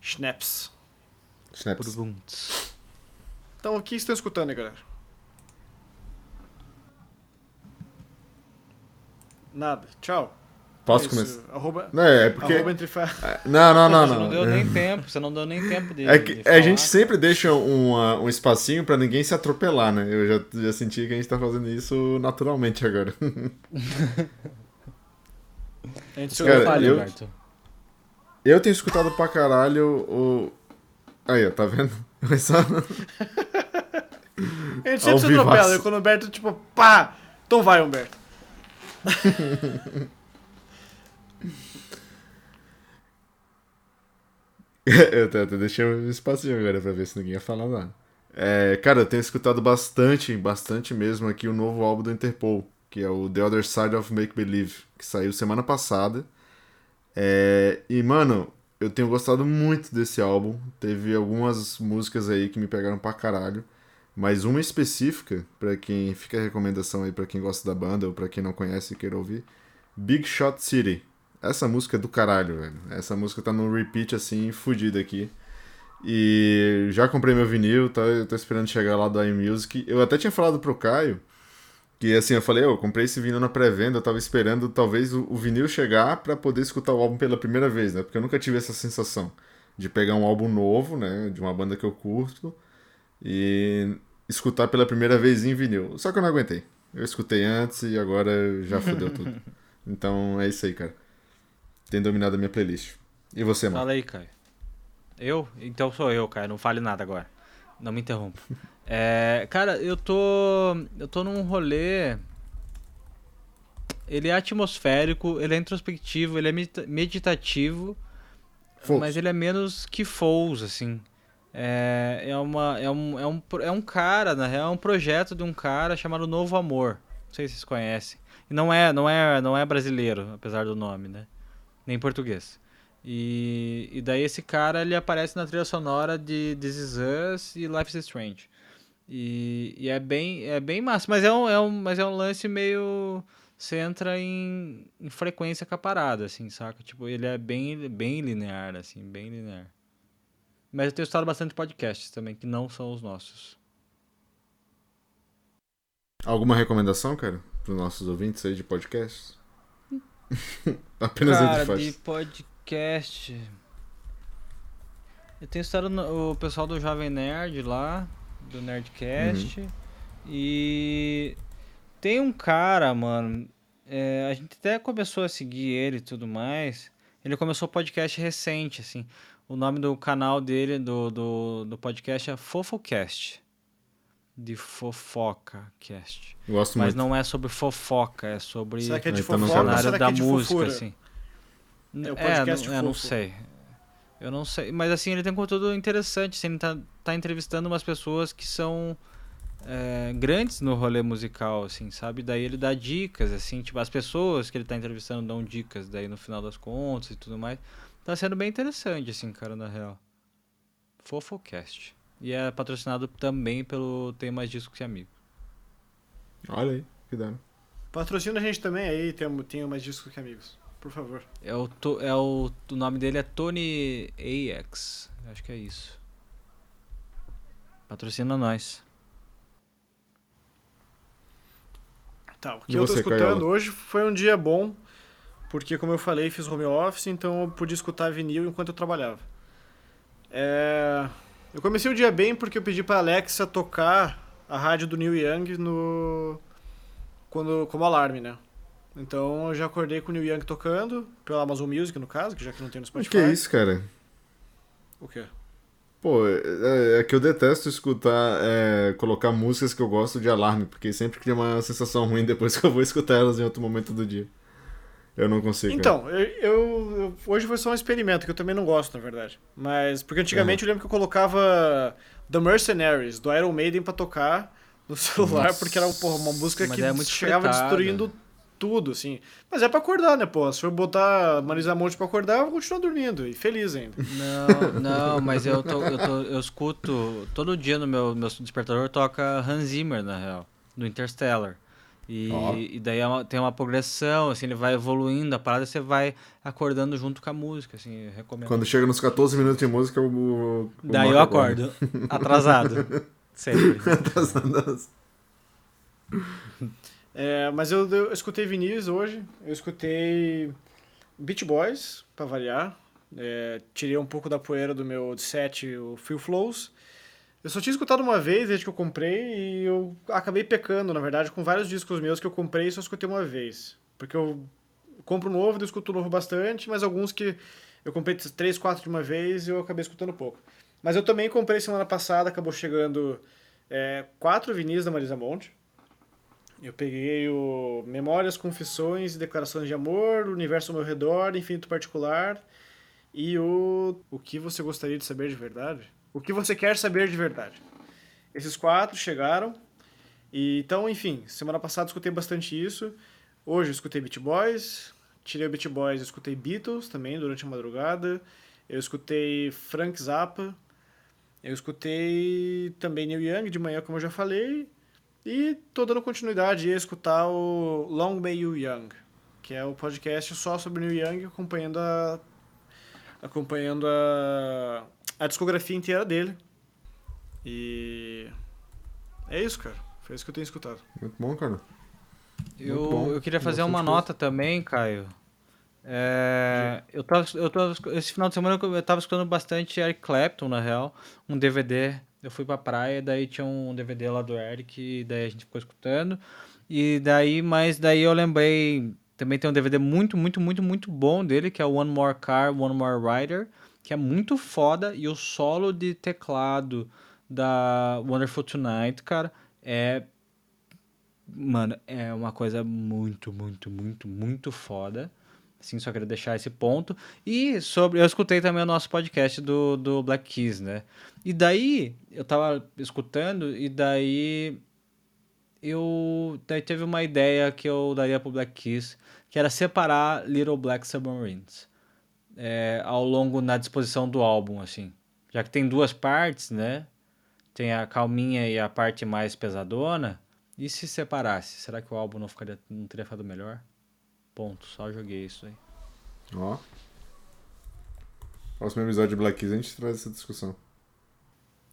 [0.00, 0.70] Schnaps.
[1.54, 1.96] Schnaps.
[3.58, 4.76] Então, o que vocês estão escutando aí, galera?
[9.56, 9.88] Nada.
[10.02, 10.36] Tchau.
[10.84, 11.40] Posso É começar?
[11.52, 12.52] Arroba, Não, é porque.
[12.52, 13.10] arroba entre fa...
[13.44, 14.20] Não, não, não, Você não.
[14.20, 16.06] não deu nem tempo, você não deu nem tempo de.
[16.06, 19.92] É que de a gente sempre deixa um, ah, um espacinho pra ninguém se atropelar,
[19.92, 20.06] né?
[20.08, 23.12] Eu já, já senti que a gente tá fazendo isso naturalmente agora.
[26.16, 27.04] A gente Cara, eu-.
[28.44, 30.52] Eu tenho escutado pra caralho o.
[31.26, 31.90] Aí, ó, tá vendo?
[32.20, 32.62] Mas só- A
[34.90, 35.74] gente sempre Ao se atropela.
[35.74, 37.14] E quando o Humberto, tipo, pá!
[37.46, 38.16] Então vai, Humberto.
[44.86, 47.94] Eu até, até deixei um espacinho agora pra ver se ninguém ia falar nada.
[48.34, 53.02] É, cara, eu tenho escutado bastante, bastante mesmo aqui o novo álbum do Interpol, que
[53.02, 56.24] é o The Other Side of Make Believe, que saiu semana passada.
[57.14, 60.58] É, e, mano, eu tenho gostado muito desse álbum.
[60.80, 63.64] Teve algumas músicas aí que me pegaram pra caralho.
[64.16, 68.14] Mas uma específica, pra quem fica a recomendação aí pra quem gosta da banda ou
[68.14, 69.44] pra quem não conhece e queira ouvir,
[69.96, 71.02] Big Shot City.
[71.42, 72.74] Essa música é do caralho, velho.
[72.90, 75.30] Essa música tá no repeat assim, fudido aqui.
[76.04, 78.00] E já comprei meu vinil, tá?
[78.02, 79.84] Eu tô esperando chegar lá do iMusic.
[79.86, 81.20] Eu até tinha falado pro Caio
[81.98, 85.26] que assim, eu falei, eu comprei esse vinil na pré-venda, eu tava esperando talvez o,
[85.30, 88.02] o vinil chegar pra poder escutar o álbum pela primeira vez, né?
[88.02, 89.32] Porque eu nunca tive essa sensação
[89.78, 92.54] de pegar um álbum novo, né, de uma banda que eu curto
[93.22, 93.96] e
[94.28, 95.98] escutar pela primeira vez em vinil.
[95.98, 96.64] Só que eu não aguentei.
[96.94, 99.34] Eu escutei antes e agora já fodeu tudo.
[99.88, 100.92] Então é isso aí, cara.
[101.88, 102.94] Tem dominado a minha playlist.
[103.36, 103.78] E você, mano?
[103.78, 104.26] Fala aí, Caio.
[105.16, 105.48] Eu?
[105.60, 106.48] Então sou eu, Caio.
[106.48, 107.26] Não fale nada agora.
[107.80, 108.40] Não me interrompa.
[108.88, 110.14] É, cara, eu tô.
[110.96, 112.16] Eu tô num rolê.
[114.08, 117.96] Ele é atmosférico, ele é introspectivo, ele é medita- meditativo,
[118.80, 119.00] Focus.
[119.00, 121.00] mas ele é menos que Fouls, assim.
[121.58, 125.34] É, é, uma, é, um, é, um, é um cara, na real, é um projeto
[125.34, 126.98] de um cara chamado Novo Amor.
[127.28, 128.20] Não sei se vocês conhecem.
[128.50, 131.26] E não é, não é, não é brasileiro, apesar do nome, né?
[131.86, 132.60] Nem português.
[133.02, 137.66] E, e daí esse cara ele aparece na trilha sonora de This Is Us e
[137.66, 138.50] Life is Strange.
[139.08, 142.14] E, e é bem é bem massa, mas é um, é um, mas é um
[142.14, 143.24] lance meio
[143.56, 146.82] você entra em, em frequência com a parada, assim, saca?
[146.82, 149.70] Tipo, ele é bem bem linear assim, bem linear.
[150.76, 153.56] Mas eu tenho estudado bastante podcasts também, que não são os nossos.
[156.22, 159.38] Alguma recomendação, cara, pros nossos ouvintes aí de podcasts?
[161.00, 163.40] Apenas Cara, entre de podcast.
[165.40, 168.06] Eu tenho estudado no- o pessoal do Jovem Nerd lá,
[168.50, 169.60] do Nerdcast.
[169.60, 169.68] Uhum.
[170.26, 171.38] E
[172.02, 173.48] tem um cara, mano.
[173.86, 176.92] é, a gente até começou a seguir ele e tudo mais.
[177.24, 179.06] Ele começou o podcast recente, assim.
[179.48, 183.40] O nome do canal dele, do, do, do podcast, é Fofocast.
[184.36, 186.36] De Fofoca Cast.
[186.46, 186.96] Gosto Mas muito.
[187.08, 190.08] não é sobre fofoca, é sobre Será que é de Então não fofoca cenário da
[190.08, 190.68] é de música, fofura?
[190.68, 190.94] assim.
[191.94, 193.06] É o É, podcast não, é, não fofo.
[193.06, 193.34] sei.
[194.20, 194.70] Eu não sei.
[194.72, 196.34] Mas assim, ele tem conteúdo interessante.
[196.36, 198.94] Assim, ele tá, tá entrevistando umas pessoas que são
[199.64, 202.22] é, grandes no rolê musical, assim, sabe?
[202.22, 206.08] Daí ele dá dicas, assim, tipo, as pessoas que ele tá entrevistando dão dicas daí
[206.08, 207.58] no final das contas e tudo mais.
[208.06, 209.98] Tá sendo bem interessante, assim, cara, na real.
[211.04, 211.94] Fofocast.
[212.20, 215.10] E é patrocinado também pelo Tem Mais Disco Que Amigo.
[216.48, 217.32] Olha aí, que dá.
[217.90, 220.56] Patrocina a gente também aí, tem, tem mais discos que amigos.
[220.80, 221.22] Por favor.
[221.42, 225.10] É o, To- é o, o nome dele é Tony AX.
[225.28, 226.00] Acho que é isso.
[227.88, 228.84] Patrocina nós.
[232.40, 233.44] Tá, o E que eu tô escutando Caiola?
[233.44, 234.74] hoje foi um dia bom,
[235.50, 239.18] porque como eu falei, fiz home office, então eu pude escutar vinil enquanto eu trabalhava.
[240.30, 241.08] É,
[241.54, 245.14] Eu comecei o dia bem porque eu pedi pra Alexa tocar a rádio do Neil
[245.16, 246.40] Young no
[247.30, 248.36] quando como alarme, né?
[248.96, 252.44] Então eu já acordei com o Neil Young tocando, pela Amazon Music no caso, que
[252.44, 253.10] já que não tem no O Spotify.
[253.10, 253.82] que é isso, cara?
[255.00, 255.24] O quê?
[256.00, 260.66] Pô, é, é que eu detesto escutar, é, colocar músicas que eu gosto de alarme,
[260.66, 263.92] porque sempre cria uma sensação ruim depois que eu vou escutar elas em outro momento
[263.92, 264.26] do dia.
[265.16, 265.80] Eu não consigo.
[265.82, 265.96] cara.
[265.96, 269.02] Então, eu, eu- eu- Hoje foi só um experimento, que eu também não gosto, na
[269.02, 269.38] verdade.
[269.56, 270.02] Mas.
[270.02, 271.96] Porque antigamente eu lembro que eu colocava
[272.30, 274.54] The Mercenaries, do Iron Maiden, pra tocar
[274.88, 275.58] no celular, Nossa.
[275.58, 277.68] porque era porra, uma música Mas que é muito chegava fritada.
[277.68, 278.12] destruindo
[278.58, 279.20] tudo, assim.
[279.50, 280.50] Mas é pra acordar, né, pô?
[280.52, 283.94] Se eu botar Marisa Monte pra acordar, eu vou continuar dormindo e feliz ainda.
[283.98, 287.26] Não, não, mas eu, tô, eu, tô, eu escuto.
[287.34, 290.46] Todo dia no meu, meu despertador toca Hans Zimmer, na real,
[290.76, 291.56] do Interstellar.
[292.08, 292.54] E, Ó.
[292.54, 296.14] e daí é uma- tem uma progressão, assim, ele vai evoluindo, a parada você vai
[296.44, 298.46] acordando junto com a música, assim, eu recomendo.
[298.46, 300.06] Quando chega nos 14 minutos de música, o.
[300.06, 301.72] o- Daí eu acorda.
[301.80, 302.86] acordo, atrasado,
[303.34, 303.80] sempre.
[307.14, 310.52] É, mas eu, eu escutei Vinícius hoje, eu escutei
[311.18, 312.78] Beach Boys, pra variar.
[313.16, 316.70] É, tirei um pouco da poeira do meu set, o Phil Flows.
[317.46, 320.98] Eu só tinha escutado uma vez desde que eu comprei e eu acabei pecando, na
[320.98, 323.78] verdade, com vários discos meus que eu comprei e só escutei uma vez.
[323.96, 324.44] Porque eu
[325.04, 327.36] compro novo, eu escuto novo bastante, mas alguns que
[327.84, 330.40] eu comprei três, quatro de uma vez e eu acabei escutando pouco.
[330.82, 333.20] Mas eu também comprei semana passada, acabou chegando
[333.70, 335.52] é, quatro vinis da Marisa Monte.
[336.60, 341.68] Eu peguei o Memórias, Confissões e Declarações de Amor, O Universo ao Meu Redor, Infinito
[341.68, 342.42] Particular
[343.14, 345.94] e o O que você gostaria de saber de verdade?
[346.16, 347.60] O que você quer saber de verdade?
[348.34, 349.54] Esses quatro chegaram.
[350.32, 352.94] E, então, enfim, semana passada escutei bastante isso.
[353.44, 358.18] Hoje escutei Beat Boys, tirei o Beat Boys, escutei Beatles também durante a madrugada.
[358.66, 360.56] Eu escutei Frank Zappa.
[361.44, 364.66] Eu escutei também Neil Young de manhã, como eu já falei.
[365.22, 368.88] E tô dando continuidade a escutar o Long May You Young,
[369.42, 372.18] que é o podcast só sobre Neil Young, acompanhando a
[373.20, 374.86] acompanhando a,
[375.18, 376.36] a discografia inteira dele.
[377.44, 378.28] E
[379.28, 379.76] é isso, cara.
[380.02, 380.78] Foi isso que eu tenho escutado.
[381.00, 381.60] Muito bom, cara.
[382.58, 383.12] Eu, bom.
[383.12, 383.90] eu queria fazer uma coisa.
[383.90, 385.06] nota também, Caio.
[385.88, 390.48] É, eu tava, eu tava, esse final de semana eu tava escutando bastante Eric Clapton,
[390.48, 390.94] na real.
[391.28, 392.00] Um DVD.
[392.22, 395.44] Eu fui pra praia, daí tinha um DVD lá do Eric, e daí a gente
[395.44, 396.18] ficou escutando.
[396.68, 398.92] E daí, mas daí eu lembrei.
[399.16, 402.16] Também tem um DVD muito, muito, muito, muito bom dele, que é o One More
[402.16, 403.48] Car, One More Rider,
[403.86, 404.92] que é muito foda.
[404.96, 406.90] E o solo de teclado
[407.30, 409.32] da Wonderful Tonight, cara,
[409.62, 410.02] é
[411.28, 415.10] Mano, é uma coisa muito, muito, muito, muito foda.
[415.60, 416.96] Assim, só queria deixar esse ponto.
[417.24, 418.00] E sobre.
[418.00, 420.82] Eu escutei também o nosso podcast do, do Black Keys, né?
[421.24, 424.58] E daí, eu tava escutando, e daí.
[425.62, 426.40] Eu.
[426.46, 428.98] Daí teve uma ideia que eu daria pro Black Keys,
[429.30, 431.68] que era separar Little Black Submarines
[432.36, 434.92] é, ao longo na disposição do álbum, assim.
[435.32, 436.86] Já que tem duas partes, né?
[437.54, 440.20] Tem a calminha e a parte mais pesadona.
[440.58, 441.60] E se separasse?
[441.60, 443.60] Será que o álbum não, ficaria, não teria ficado melhor?
[444.34, 445.52] Ponto, só joguei isso aí.
[446.34, 446.58] Ó.
[448.58, 450.54] Próximo episódio de Black Keys a gente traz essa discussão.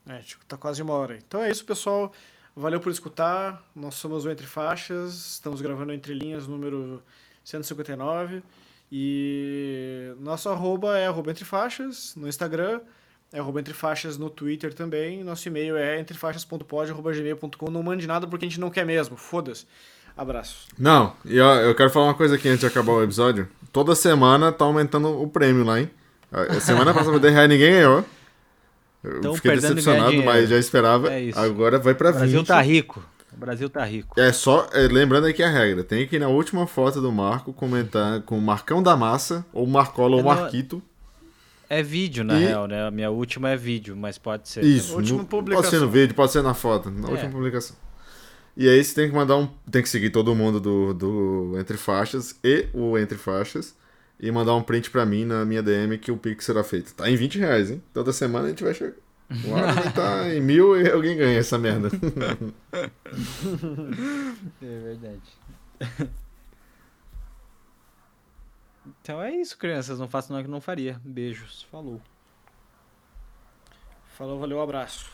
[0.05, 1.13] É, tipo, tá quase uma hora.
[1.13, 1.21] aí.
[1.25, 2.11] Então é isso, pessoal.
[2.55, 3.65] Valeu por escutar.
[3.73, 5.13] Nós somos o Entre Faixas.
[5.13, 7.01] Estamos gravando Entre Linhas número
[7.43, 8.43] 159.
[8.95, 12.79] E nosso arroba é arroba Entre Faixas no Instagram.
[13.31, 15.23] É arroba Entre Faixas no Twitter também.
[15.23, 17.71] Nosso e-mail é entrefaixas.pod.gmail.com.
[17.71, 19.17] Não mande nada porque a gente não quer mesmo.
[19.17, 19.65] Foda-se.
[20.15, 20.67] Abraços.
[20.77, 23.49] Não, e ó, eu quero falar uma coisa aqui antes de acabar o episódio.
[23.71, 25.89] Toda semana tá aumentando o prêmio lá, hein?
[26.31, 28.05] A semana passada 10 reais ninguém ganhou.
[29.03, 31.11] Eu Tão fiquei decepcionado, mas já esperava.
[31.11, 31.31] É.
[31.35, 32.47] Agora vai pra O Brasil 20.
[32.47, 33.03] tá rico.
[33.35, 34.19] O Brasil tá rico.
[34.19, 37.51] É só, é, lembrando aqui a regra, tem que ir na última foto do Marco
[37.53, 40.81] comentar com o Marcão da Massa, ou Marcola, ou É, não- Marquito.
[41.69, 42.85] É vídeo, na E- real, né?
[42.85, 44.63] A minha última é vídeo, mas pode ser.
[44.63, 45.63] Isso, no- publicação.
[45.63, 47.11] pode ser no vídeo, pode ser na foto, na É.
[47.11, 47.75] última publicação.
[48.55, 49.47] E aí você tem que mandar um.
[49.71, 53.75] Tem que seguir todo mundo do, do Entre Faixas e o Entre Faixas.
[54.19, 56.93] E mandar um print pra mim na minha DM que o Pix será feito.
[56.93, 57.81] Tá em 20 reais, hein?
[57.93, 58.93] Toda semana a gente vai chegar.
[59.49, 61.89] Hora vai tá em mil e alguém ganha essa merda.
[64.61, 65.21] É verdade.
[69.01, 69.99] então é isso, crianças.
[69.99, 70.99] Não faço nada que não faria.
[71.03, 71.63] Beijos.
[71.71, 72.01] Falou.
[74.17, 75.11] Falou, valeu, abraço.